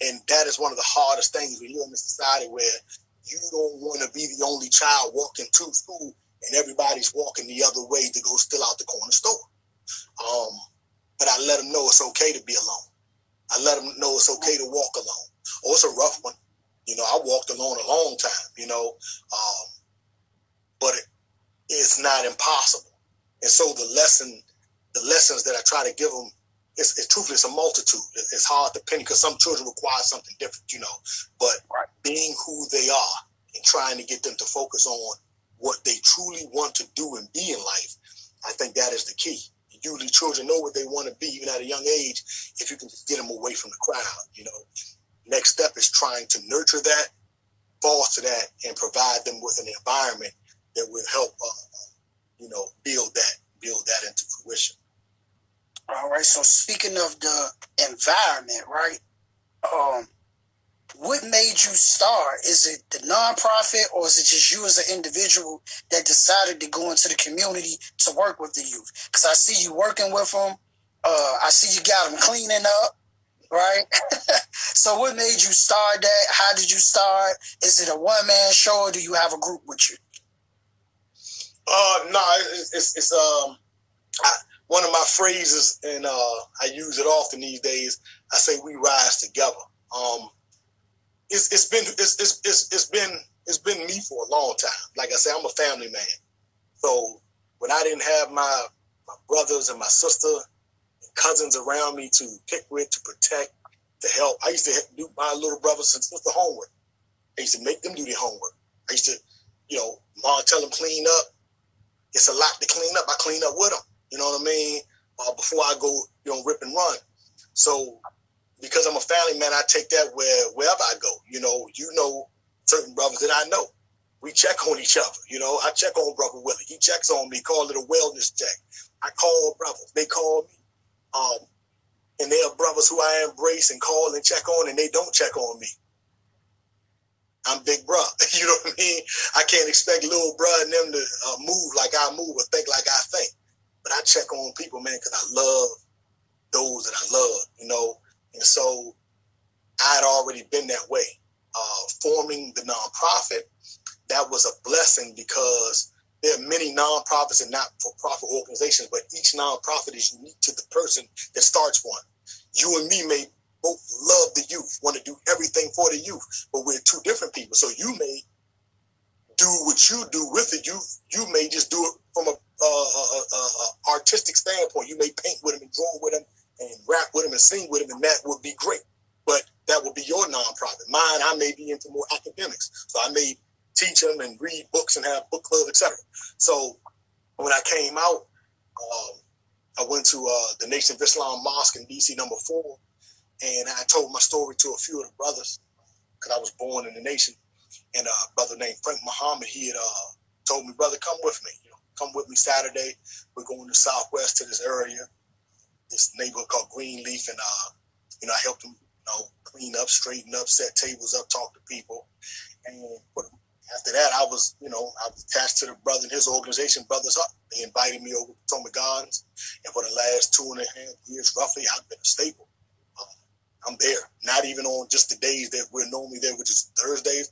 [0.01, 2.79] And that is one of the hardest things when you're in a society where
[3.27, 6.15] you don't want to be the only child walking to school
[6.47, 9.43] and everybody's walking the other way to go still out the corner store.
[10.23, 10.55] Um,
[11.19, 12.88] but I let them know it's okay to be alone.
[13.51, 15.29] I let them know it's okay to walk alone.
[15.65, 16.35] Oh, it's a rough one.
[16.87, 18.97] You know, I walked alone a long time, you know,
[19.33, 19.67] um,
[20.81, 21.05] but it,
[21.69, 22.91] it's not impossible.
[23.43, 24.43] And so the lesson,
[24.95, 26.31] the lessons that I try to give them,
[26.77, 28.01] it's, it's truthfully, it's a multitude.
[28.17, 30.97] It's hard to pin because some children require something different, you know,
[31.39, 31.89] but right.
[32.03, 33.19] being who they are
[33.55, 35.17] and trying to get them to focus on
[35.59, 37.97] what they truly want to do and be in life,
[38.47, 39.41] I think that is the key
[39.85, 42.23] usually children know what they want to be even at a young age
[42.61, 44.59] if you can just get them away from the crowd you know.
[45.27, 47.09] Next step is trying to nurture that
[47.83, 50.33] foster that and provide them with an environment
[50.75, 51.67] that will help uh,
[52.39, 54.77] you know build that build that into fruition.
[55.89, 57.49] All right so speaking of the
[57.89, 58.99] environment right
[59.73, 60.09] um
[60.99, 62.41] what made you start?
[62.45, 66.69] Is it the nonprofit or is it just you as an individual that decided to
[66.69, 68.91] go into the community to work with the youth?
[69.07, 70.57] Because I see you working with them.
[71.05, 72.99] Uh, I see you got them cleaning up,
[73.53, 73.85] right?
[74.53, 76.25] so what made you start that?
[76.31, 77.31] How did you start?
[77.63, 79.97] Is it a one man show or do you have a group with you?
[81.71, 83.57] Uh, no, it's, it's, it's um,
[84.25, 84.31] I,
[84.67, 88.01] one of my phrases, and uh, I use it often these days.
[88.33, 89.55] I say we rise together.
[89.97, 90.31] Um,
[91.31, 94.71] it's it's been it's, it's it's it's been it's been me for a long time.
[94.97, 96.03] Like I said, I'm a family man.
[96.77, 97.21] So
[97.59, 98.67] when I didn't have my
[99.07, 103.53] my brothers and my sister and cousins around me to pick with, to protect,
[104.01, 104.37] to help.
[104.45, 106.71] I used to do my little brothers and sisters homework.
[107.39, 108.53] I used to make them do their homework.
[108.89, 109.17] I used to,
[109.69, 111.27] you know, mom tell them clean up.
[112.13, 113.05] It's a lot to clean up.
[113.09, 113.81] I clean up with them.
[114.11, 114.81] You know what I mean?
[115.19, 116.97] Uh, before I go, you know, rip and run.
[117.55, 118.01] So
[118.61, 121.11] because I'm a family man, I take that where wherever I go.
[121.29, 122.29] You know, you know
[122.67, 123.67] certain brothers that I know.
[124.21, 125.19] We check on each other.
[125.29, 126.67] You know, I check on brother Willie.
[126.67, 127.41] He checks on me.
[127.41, 128.57] Call it a wellness check.
[129.03, 129.93] I call brothers.
[129.95, 130.55] They call me.
[131.15, 131.47] Um,
[132.21, 135.15] and there are brothers who I embrace and call and check on, and they don't
[135.15, 135.69] check on me.
[137.47, 138.03] I'm big bro.
[138.39, 139.03] You know what I mean?
[139.37, 142.69] I can't expect little bro and them to uh, move like I move or think
[142.69, 143.31] like I think.
[143.83, 145.69] But I check on people, man, because I love
[146.53, 147.99] those that I love, you know.
[148.35, 148.95] And so
[149.81, 151.05] I had already been that way.
[151.55, 153.43] Uh, forming the nonprofit,
[154.09, 159.97] that was a blessing because there are many nonprofits and not-for-profit organizations, but each nonprofit
[159.97, 162.03] is unique to the person that starts one.
[162.55, 163.25] You and me may
[163.63, 167.35] both love the youth, want to do everything for the youth, but we're two different
[167.35, 167.55] people.
[167.55, 168.21] So you may
[169.37, 171.01] do what you do with the youth.
[171.15, 172.35] You may just do it from a,
[173.91, 174.89] artistic standpoint.
[174.89, 176.23] You may paint with them and draw with them
[176.61, 178.81] and rap with him and sing with him, and that would be great.
[179.27, 180.89] But that would be your nonprofit.
[180.89, 183.35] Mine, I may be into more academics, so I may
[183.77, 185.97] teach them and read books and have book club, etc.
[186.39, 186.79] So
[187.37, 188.27] when I came out,
[188.83, 189.21] um,
[189.79, 192.79] I went to uh, the Nation of Islam Mosque in DC number four,
[193.43, 195.61] and I told my story to a few of the brothers
[196.15, 197.35] because I was born in the nation.
[197.95, 200.09] And a brother named Frank Muhammad, he had uh,
[200.49, 201.51] told me, brother, come with me.
[201.65, 202.95] You know, come with me Saturday.
[203.37, 204.99] We're going to Southwest to this area,
[205.91, 207.71] this neighborhood called Greenleaf, and uh,
[208.23, 211.55] you know, I helped them, you know, clean up, straighten up, set tables up, talk
[211.55, 212.07] to people.
[212.67, 212.83] And
[213.75, 216.85] after that, I was, you know, I was attached to the brother and his organization,
[216.89, 217.31] Brothers Up.
[217.55, 219.25] They invited me over to Potomac Gardens.
[219.65, 222.49] And for the last two and a half years, roughly, I've been a staple.
[222.99, 226.71] Uh, I'm there, not even on just the days that we're normally there, which is
[226.79, 227.31] Thursdays.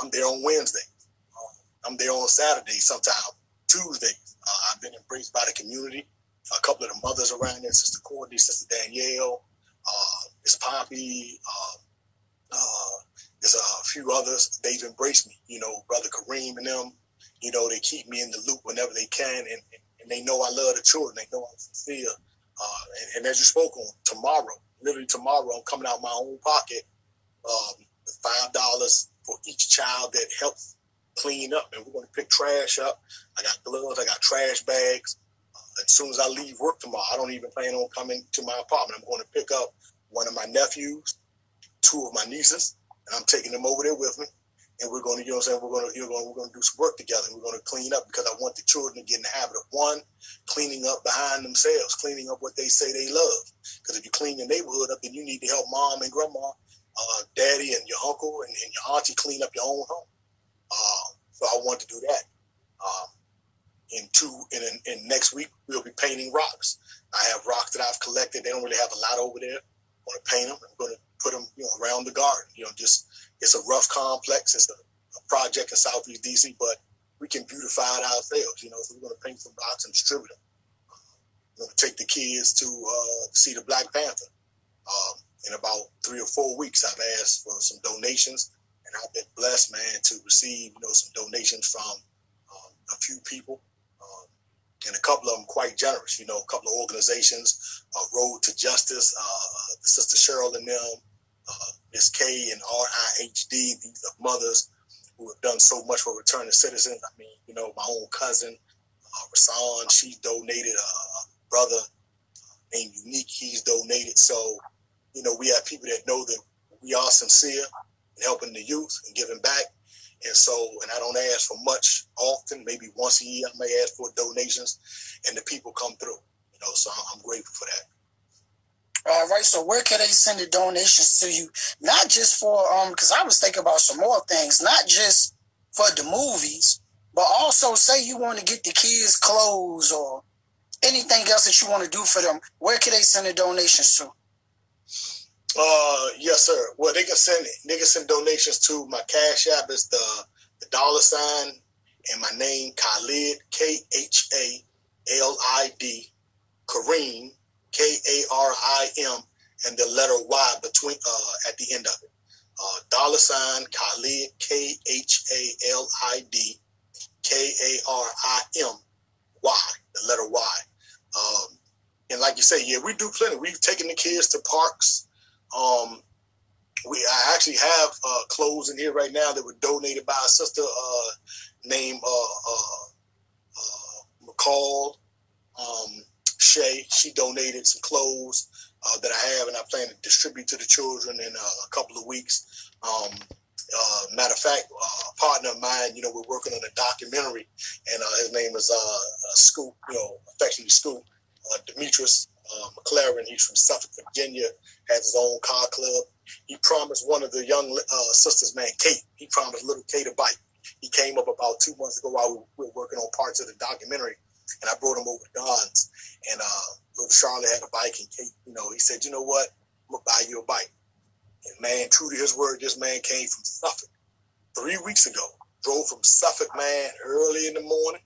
[0.00, 0.92] I'm there on Wednesdays.
[1.32, 3.36] Uh, I'm there on Saturdays, sometimes
[3.68, 4.36] Tuesdays.
[4.46, 6.06] Uh, I've been embraced by the community.
[6.56, 9.42] A couple of the mothers around there, Sister Courtney, Sister Danielle,
[9.86, 11.78] uh, Miss Poppy, uh,
[12.52, 12.98] uh,
[13.40, 14.60] there's a few others.
[14.62, 15.38] They've embraced me.
[15.46, 16.92] You know, Brother Kareem and them.
[17.40, 19.62] You know, they keep me in the loop whenever they can, and,
[20.00, 21.14] and they know I love the children.
[21.16, 22.08] They know I'm sincere.
[22.08, 26.38] Uh, and, and, as you spoke on, tomorrow, literally tomorrow, I'm coming out my own
[26.44, 26.82] pocket,
[27.48, 27.86] um,
[28.24, 30.74] five dollars for each child that helps
[31.16, 33.00] clean up, and we're going to pick trash up.
[33.38, 35.17] I got gloves, I got trash bags.
[35.84, 38.58] As soon as I leave work tomorrow, I don't even plan on coming to my
[38.60, 39.00] apartment.
[39.00, 39.74] I'm going to pick up
[40.10, 41.18] one of my nephews,
[41.82, 42.76] two of my nieces,
[43.08, 44.26] and I'm taking them over there with me.
[44.80, 46.38] And we're going to, you know what I'm saying, we're going to, you know, we're
[46.38, 47.26] going to do some work together.
[47.34, 49.58] We're going to clean up because I want the children to get in the habit
[49.58, 49.98] of one,
[50.46, 53.42] cleaning up behind themselves, cleaning up what they say they love.
[53.82, 56.54] Because if you clean your neighborhood up, then you need to help mom and grandma,
[56.54, 60.06] uh, daddy and your uncle and, and, your auntie clean up your own home.
[60.70, 62.17] Uh, so I want to do that.
[64.18, 66.78] Two, in next week, we'll be painting rocks.
[67.14, 68.42] I have rocks that I've collected.
[68.42, 69.62] They don't really have a lot over there.
[69.62, 70.58] I want to paint them.
[70.58, 72.50] I'm going to put them you know, around the garden.
[72.56, 73.06] You know, just
[73.40, 74.56] it's a rough complex.
[74.56, 76.82] It's a, a project in Southeast DC, but
[77.20, 78.58] we can beautify it ourselves.
[78.58, 80.42] You know, so we're going to paint some rocks and distribute them.
[81.58, 84.26] Going to take the kids to uh, see the Black Panther.
[84.82, 85.14] Um,
[85.46, 88.50] in about three or four weeks, I've asked for some donations,
[88.84, 92.02] and I've been blessed, man, to receive you know some donations from
[92.50, 93.60] um, a few people
[94.86, 96.18] and a couple of them quite generous.
[96.18, 101.00] You know, a couple of organizations, uh, Road to Justice, uh, Sister Cheryl and them,
[101.48, 104.70] uh, Miss K and RIHD, these are mothers
[105.16, 107.00] who have done so much for returning citizens.
[107.04, 108.56] I mean, you know, my own cousin,
[109.04, 110.74] uh, Rasan, she donated.
[110.76, 111.80] Uh, a brother
[112.72, 114.18] named Unique, he's donated.
[114.18, 114.58] So,
[115.14, 116.38] you know, we have people that know that
[116.82, 117.64] we are sincere
[118.16, 119.64] in helping the youth and giving back.
[120.24, 120.52] And so,
[120.82, 124.10] and I don't ask for much often, maybe once a year, I may ask for
[124.16, 124.78] donations
[125.28, 126.18] and the people come through,
[126.52, 129.10] you know, so I'm grateful for that.
[129.10, 129.44] All right.
[129.44, 131.48] So where can they send the donations to you?
[131.80, 135.34] Not just for um, because I was thinking about some more things, not just
[135.72, 136.80] for the movies,
[137.14, 140.22] but also say you want to get the kids clothes or
[140.84, 142.40] anything else that you want to do for them.
[142.58, 144.10] Where can they send the donations to?
[145.58, 146.68] Uh, yes, sir.
[146.76, 149.64] Well, they can send they can send donations to my cash app.
[149.70, 150.24] It's the
[150.60, 151.52] the dollar sign
[152.12, 154.64] and my name Khalid K H A
[155.20, 156.12] L I D
[156.70, 157.32] Karim
[157.72, 159.20] K A R I M
[159.66, 162.10] and the letter Y between uh, at the end of it.
[162.62, 166.54] Uh, dollar sign Khalid K H A L I D
[167.24, 168.74] K A R I M
[169.42, 170.56] Y the letter Y.
[171.18, 171.58] Um,
[172.10, 173.36] and like you say, yeah, we do plenty.
[173.36, 175.07] We've taken the kids to parks.
[175.56, 176.02] Um,
[176.88, 180.28] we I actually have uh, clothes in here right now that were donated by a
[180.28, 181.10] sister uh,
[181.64, 182.84] named uh, uh,
[183.56, 184.94] uh McCall
[185.58, 186.02] um,
[186.38, 186.86] Shay.
[186.92, 188.48] She donated some clothes
[188.86, 191.98] uh, that I have, and I plan to distribute to the children in a couple
[191.98, 192.70] of weeks.
[192.82, 193.18] Um,
[193.76, 196.74] uh, matter of fact, uh, a partner of mine, you know, we're working on a
[196.74, 197.46] documentary,
[197.92, 201.02] and uh, his name is uh, Scoop, you know, affectionately Scoop,
[201.52, 203.24] uh, Demetrius uh, McLaren.
[203.26, 204.46] He's from Suffolk, Virginia,
[204.88, 206.04] has his own car club.
[206.46, 210.14] He promised one of the young uh, sisters, man, Kate, he promised little Kate a
[210.16, 210.36] bike.
[210.80, 213.54] He came up about two months ago while we were working on parts of the
[213.58, 214.14] documentary,
[214.62, 215.90] and I brought him over to Don's,
[216.30, 219.22] and uh, little Charlotte had a bike, and Kate, you know, he said, you know
[219.22, 219.48] what,
[219.88, 220.70] I'm gonna buy you a bike.
[221.46, 223.88] And man, true to his word, this man came from Suffolk
[224.58, 225.24] three weeks ago.
[225.64, 228.02] Drove from Suffolk, man, early in the morning.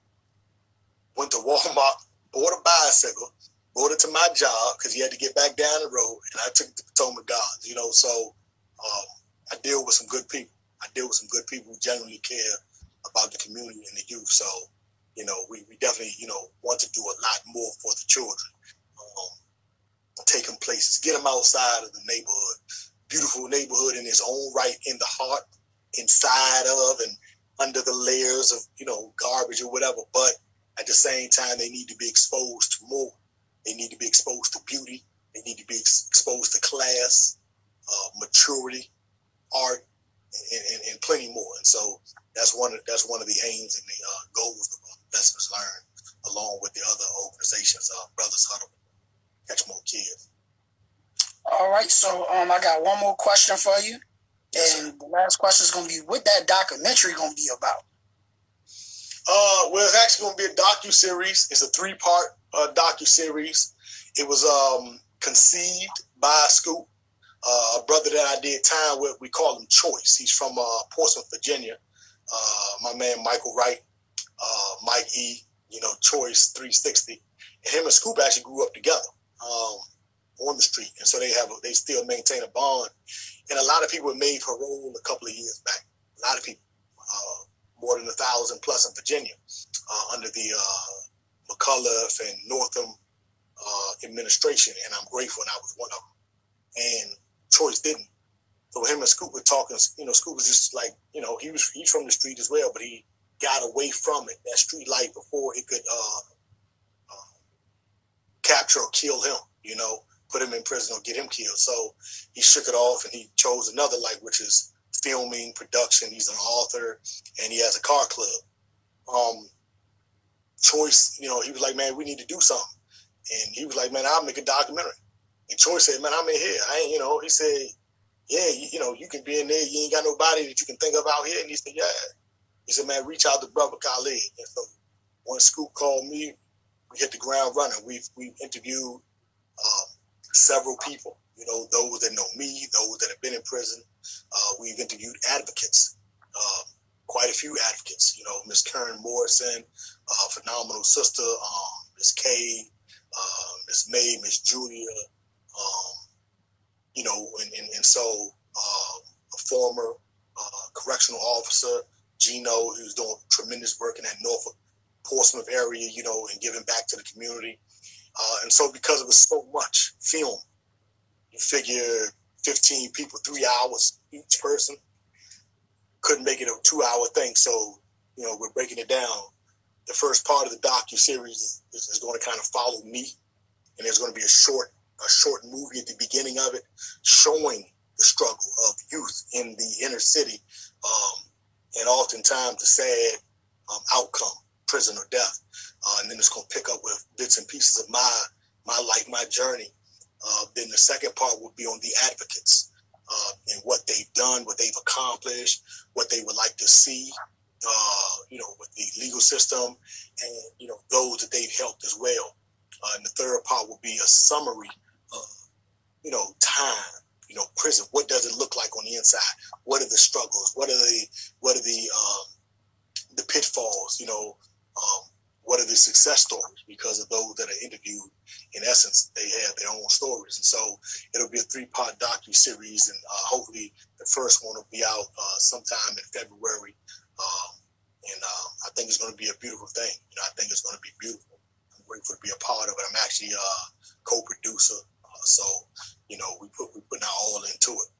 [1.16, 1.98] Went to Walmart,
[2.32, 3.32] bought a bicycle,
[3.74, 6.40] brought it to my job because he had to get back down the road, and
[6.44, 7.64] I took it to Potomac Gardens.
[7.64, 8.34] You know, so
[8.80, 9.06] um,
[9.52, 10.52] I deal with some good people.
[10.82, 12.56] I deal with some good people who genuinely care
[13.08, 14.28] about the community and the youth.
[14.28, 14.46] So,
[15.16, 18.04] you know, we, we definitely, you know, want to do a lot more for the
[18.08, 18.50] children.
[18.98, 19.32] Um,
[20.26, 22.56] take them places, get them outside of the neighborhood,
[23.08, 25.42] beautiful neighborhood in its own right, in the heart,
[25.98, 27.16] inside of, and
[27.60, 30.02] under the layers of you know garbage or whatever.
[30.12, 30.32] But
[30.78, 33.12] at the same time, they need to be exposed to more.
[33.66, 35.04] They need to be exposed to beauty.
[35.34, 37.38] They need to be exposed to class,
[37.88, 38.90] uh, maturity,
[39.54, 39.86] art,
[40.32, 41.52] and, and, and, plenty more.
[41.56, 42.00] And so
[42.34, 45.50] that's one of that's one of the aims and the uh, goals of uh, Lessons
[45.52, 45.86] Learned,
[46.32, 48.70] along with the other organizations, uh, Brothers Huddle,
[49.48, 50.28] Catch More Kids.
[51.50, 53.98] All right, so um, I got one more question for you,
[54.54, 57.82] and the last question is going to be what that documentary going to be about.
[59.28, 61.48] Uh, well, it's actually going to be a docu series.
[61.50, 63.74] It's a three part uh, docu series.
[64.16, 66.86] It was um, conceived by Scoop,
[67.46, 69.16] uh, a brother that I did time with.
[69.20, 70.16] We call him Choice.
[70.16, 71.76] He's from uh, Portsmouth, Virginia.
[72.32, 73.80] Uh, my man Michael Wright,
[74.18, 75.38] uh, Mike E.
[75.70, 77.22] You know, Choice 360,
[77.64, 79.08] and him and Scoop actually grew up together.
[79.42, 79.78] Um,
[80.48, 82.90] on the street, and so they have a, they still maintain a bond.
[83.50, 85.84] And a lot of people made parole a couple of years back.
[86.18, 86.62] A lot of people,
[86.98, 87.44] uh,
[87.80, 89.34] more than a thousand plus in Virginia,
[89.90, 91.01] uh, under the uh,
[91.52, 92.94] McAuliffe and Northam
[93.58, 96.12] uh, administration, and I'm grateful, and I was one of them.
[96.76, 97.16] And
[97.52, 98.08] Choice didn't.
[98.70, 99.76] So him and Scoop were talking.
[99.98, 102.50] You know, Scoop was just like, you know, he was he's from the street as
[102.50, 103.04] well, but he
[103.40, 106.20] got away from it, that street life, before it could uh,
[107.10, 107.38] uh,
[108.42, 109.36] capture or kill him.
[109.62, 109.98] You know,
[110.30, 111.58] put him in prison or get him killed.
[111.58, 111.94] So
[112.32, 114.72] he shook it off and he chose another life, which is
[115.02, 116.10] filming, production.
[116.10, 116.98] He's an author
[117.42, 118.28] and he has a car club.
[119.14, 119.48] Um,
[120.62, 122.78] Choice, you know, he was like, man, we need to do something.
[123.30, 124.92] And he was like, man, I'll make a documentary.
[125.50, 126.58] And Choice said, man, I'm in here.
[126.70, 127.66] I ain't, you know, he said,
[128.28, 129.62] yeah, you, you know, you can be in there.
[129.62, 131.40] You ain't got nobody that you can think of out here.
[131.40, 131.84] And he said, yeah.
[132.66, 134.22] He said, man, reach out to Brother Khalid.
[134.38, 134.62] And so
[135.24, 136.32] when Scoop called me,
[136.90, 137.78] we hit the ground running.
[137.86, 139.00] We've, we've interviewed
[139.58, 139.86] um,
[140.32, 143.82] several people, you know, those that know me, those that have been in prison.
[144.32, 145.96] Uh, we've interviewed advocates,
[146.34, 146.62] uh,
[147.12, 152.62] quite a few advocates, you know, Miss Karen Morrison, uh, phenomenal sister, um, Miss Kay,
[153.14, 154.88] uh, Miss May, Miss Julia,
[155.60, 155.92] um,
[156.94, 159.02] you know, and, and, and so um,
[159.34, 159.92] a former
[160.40, 161.82] uh, correctional officer,
[162.18, 164.56] Gino, who's doing tremendous work in that Norfolk,
[165.04, 167.58] Portsmouth area, you know, and giving back to the community.
[168.18, 170.38] Uh, and so because it was so much film,
[171.30, 172.08] you figure
[172.42, 174.76] 15 people, three hours each person,
[176.02, 177.34] couldn't make it a two hour thing.
[177.34, 177.78] So,
[178.16, 179.16] you know, we're breaking it down.
[179.86, 183.06] The first part of the docu series is, is, going to kind of follow me,
[183.78, 184.68] and there's going to be a short
[185.04, 186.62] a short movie at the beginning of it
[187.02, 187.64] showing
[187.98, 190.38] the struggle of youth in the inner city,
[190.84, 191.24] um,
[191.80, 193.18] and oftentimes the sad
[193.72, 194.36] um, outcome,
[194.68, 195.40] prison or death.
[195.84, 198.22] Uh, and then it's going to pick up with bits and pieces of my
[198.66, 199.68] my life, my journey.
[200.24, 202.71] Uh, then the second part will be on the advocates
[203.12, 205.62] uh, and what they've done, what they've accomplished,
[205.94, 207.10] what they would like to see,
[207.66, 209.76] uh, you know, with the legal system,
[210.22, 212.36] and you know those that they've helped as well.
[212.82, 214.70] Uh, and the third part will be a summary
[215.12, 215.24] of,
[216.02, 217.86] you know, time, you know, prison.
[217.92, 219.20] What does it look like on the inside?
[219.64, 220.52] What are the struggles?
[220.54, 221.06] What are the
[221.40, 223.98] what are the um, the pitfalls?
[224.00, 224.36] You know,
[224.76, 225.11] um,
[225.44, 228.10] what are the success stories because of those that are interviewed
[228.54, 230.38] in essence they have their own stories.
[230.38, 230.78] And so
[231.14, 235.38] it'll be a three-part docu-series and uh, hopefully the first one will be out uh,
[235.38, 236.76] sometime in february.
[237.18, 237.52] Um,
[238.02, 239.92] and uh, i think it's going to be a beautiful thing.
[240.10, 241.38] You know i think it's going to be beautiful.
[241.74, 242.86] I'm grateful to be a part of it.
[242.88, 243.48] I'm actually a
[244.04, 245.44] co-producer uh, so
[246.08, 247.90] you know we put we putting our all into it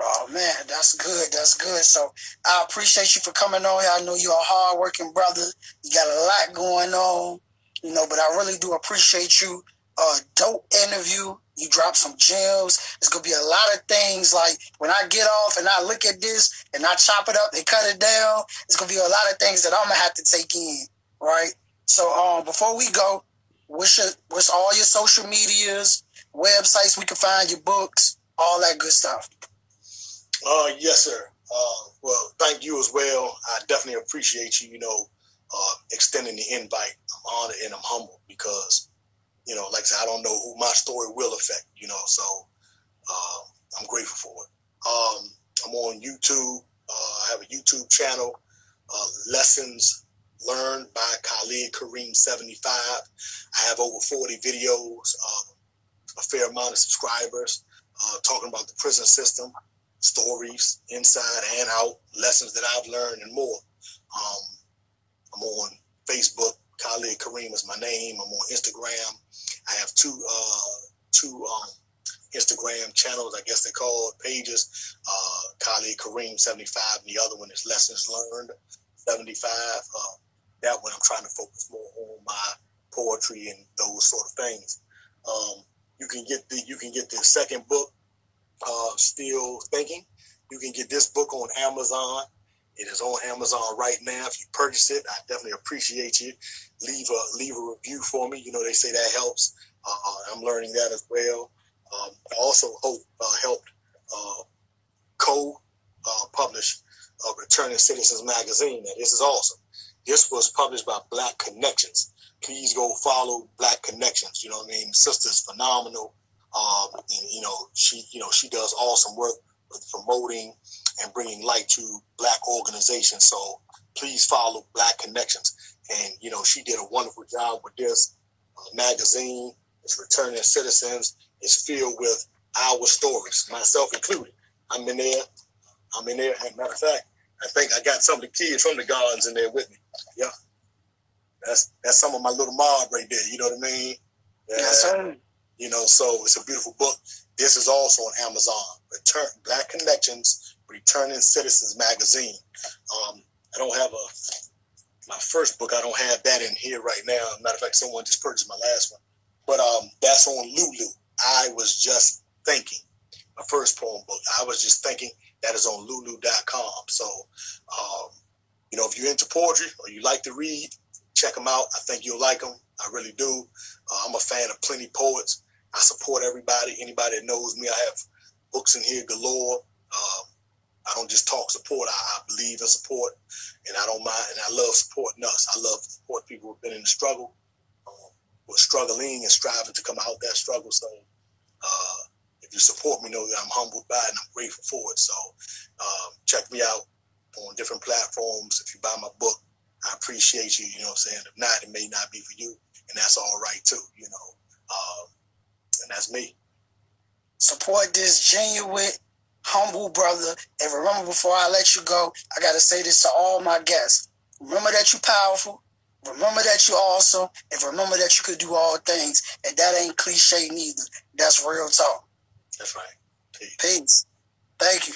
[0.00, 1.32] Oh man, that's good.
[1.32, 1.82] That's good.
[1.82, 2.12] So
[2.46, 3.90] I appreciate you for coming on here.
[3.92, 5.42] I know you're a hardworking brother.
[5.82, 7.40] You got a lot going on,
[7.82, 9.62] you know, but I really do appreciate you.
[10.00, 11.34] Uh, dope interview.
[11.56, 12.78] You drop some gems.
[12.98, 14.32] It's gonna be a lot of things.
[14.32, 17.50] Like when I get off and I look at this and I chop it up
[17.52, 20.14] and cut it down, it's gonna be a lot of things that I'm gonna have
[20.14, 20.86] to take in.
[21.20, 21.50] Right.
[21.86, 23.24] So um, before we go,
[23.66, 28.78] what's your what's all your social medias, websites we can find your books, all that
[28.78, 29.28] good stuff.
[30.46, 31.30] Uh, yes, sir.
[31.54, 33.36] Uh, well, thank you as well.
[33.48, 35.06] I definitely appreciate you, you know,
[35.54, 36.94] uh, extending the invite.
[37.12, 38.90] I'm honored and I'm humbled because,
[39.46, 42.00] you know, like I said, I don't know who my story will affect, you know,
[42.06, 42.22] so
[43.10, 43.38] uh,
[43.80, 44.50] I'm grateful for it.
[44.86, 45.30] Um,
[45.66, 46.58] I'm on YouTube.
[46.88, 48.40] Uh, I have a YouTube channel,
[48.94, 50.04] uh, Lessons
[50.46, 52.72] Learned by Khalid Karim 75.
[52.72, 55.52] I have over 40 videos, uh,
[56.18, 57.64] a fair amount of subscribers,
[58.22, 59.52] talking about the prison system
[60.00, 63.58] stories inside and out, lessons that I've learned, and more.
[64.16, 64.42] Um,
[65.34, 65.70] I'm on
[66.08, 66.52] Facebook.
[66.78, 68.14] Khalid Karim is my name.
[68.14, 69.14] I'm on Instagram.
[69.68, 70.78] I have two uh,
[71.12, 71.68] two um,
[72.36, 74.96] Instagram channels, I guess they're called pages.
[75.06, 78.50] Uh, Khalid Karim 75, and the other one is Lessons Learned
[78.96, 79.50] 75.
[79.50, 80.16] Uh,
[80.62, 82.52] that one I'm trying to focus more on my
[82.92, 84.80] poetry and those sort of things.
[85.26, 85.64] Um,
[86.00, 87.92] you can get the you can get the second book
[88.66, 90.04] uh, still thinking.
[90.50, 92.22] You can get this book on Amazon.
[92.76, 94.26] It is on Amazon right now.
[94.26, 96.32] If you purchase it, I definitely appreciate you.
[96.86, 98.40] Leave a leave a review for me.
[98.44, 99.54] You know they say that helps.
[99.84, 101.50] Uh, I'm learning that as well.
[101.92, 103.68] Um, I also hope uh, helped
[104.16, 104.42] uh,
[105.18, 106.78] co-publish
[107.26, 108.82] uh, Returning Citizens magazine.
[108.84, 109.58] Now this is awesome.
[110.06, 112.12] This was published by Black Connections.
[112.42, 114.42] Please go follow Black Connections.
[114.44, 114.92] You know what I mean?
[114.92, 116.14] Sister's phenomenal.
[116.58, 119.34] Um, and you know, she you know she does awesome work
[119.70, 120.54] with promoting
[121.02, 123.24] and bringing light to black organizations.
[123.24, 123.60] So
[123.96, 125.76] please follow Black Connections.
[125.90, 128.16] And you know, she did a wonderful job with this
[128.56, 129.52] uh, magazine.
[129.84, 131.16] It's returning citizens.
[131.40, 132.26] It's filled with
[132.58, 134.32] our stories, myself included.
[134.70, 135.22] I'm in there.
[135.98, 136.34] I'm in there.
[136.44, 137.04] As matter of fact,
[137.42, 139.76] I think I got some of the kids from the gardens in there with me.
[140.16, 140.30] Yeah.
[141.44, 143.28] That's that's some of my little mob right there.
[143.30, 143.94] You know what I mean?
[144.48, 144.56] Yeah.
[144.58, 145.16] Yes, sir.
[145.58, 146.96] You know, so it's a beautiful book.
[147.36, 148.54] This is also on Amazon.
[148.92, 152.34] Return Black Connections, Returning Citizens Magazine.
[153.08, 153.22] Um,
[153.54, 154.04] I don't have a
[155.08, 155.72] my first book.
[155.74, 157.24] I don't have that in here right now.
[157.42, 159.00] Matter of fact, someone just purchased my last one,
[159.46, 160.90] but um, that's on Lulu.
[161.18, 162.78] I was just thinking.
[163.36, 164.20] My first poem book.
[164.40, 165.10] I was just thinking
[165.42, 166.84] that is on Lulu.com.
[166.88, 168.08] So, um,
[168.72, 170.68] you know, if you're into poetry or you like to read,
[171.14, 171.66] check them out.
[171.74, 172.54] I think you'll like them.
[172.80, 173.46] I really do.
[173.90, 175.44] Uh, I'm a fan of plenty poets.
[175.74, 176.76] I support everybody.
[176.80, 177.98] Anybody that knows me, I have
[178.52, 179.60] books in here galore.
[179.92, 180.24] Um,
[180.88, 181.88] I don't just talk support.
[181.88, 183.12] I, I, believe in support,
[183.66, 184.28] and I don't mind.
[184.32, 185.46] And I love supporting us.
[185.54, 187.34] I love support people who've been in the struggle,
[187.86, 188.10] um,
[188.46, 190.70] who are struggling and striving to come out that struggle.
[190.70, 190.88] So,
[191.62, 192.00] uh,
[192.42, 194.98] if you support me, know that I'm humbled by it and I'm grateful for it.
[194.98, 195.14] So,
[195.80, 196.88] um, check me out
[197.36, 198.62] on different platforms.
[198.64, 199.36] If you buy my book,
[199.84, 200.66] I appreciate you.
[200.66, 201.22] You know what I'm saying?
[201.26, 202.56] If not, it may not be for you,
[202.88, 203.84] and that's all right too.
[203.96, 204.26] You know.
[204.68, 205.17] Um,
[205.82, 206.36] and that's me.
[207.38, 208.90] Support this genuine,
[209.44, 210.34] humble brother.
[210.60, 213.60] And remember, before I let you go, I got to say this to all my
[213.64, 214.08] guests.
[214.40, 215.62] Remember that you're powerful.
[216.06, 217.28] Remember that you're awesome.
[217.52, 219.22] And remember that you could do all things.
[219.46, 220.82] And that ain't cliche neither.
[221.16, 222.04] That's real talk.
[222.58, 222.86] That's right.
[223.38, 223.56] Peace.
[223.60, 224.06] Peace.
[224.58, 224.94] Thank you.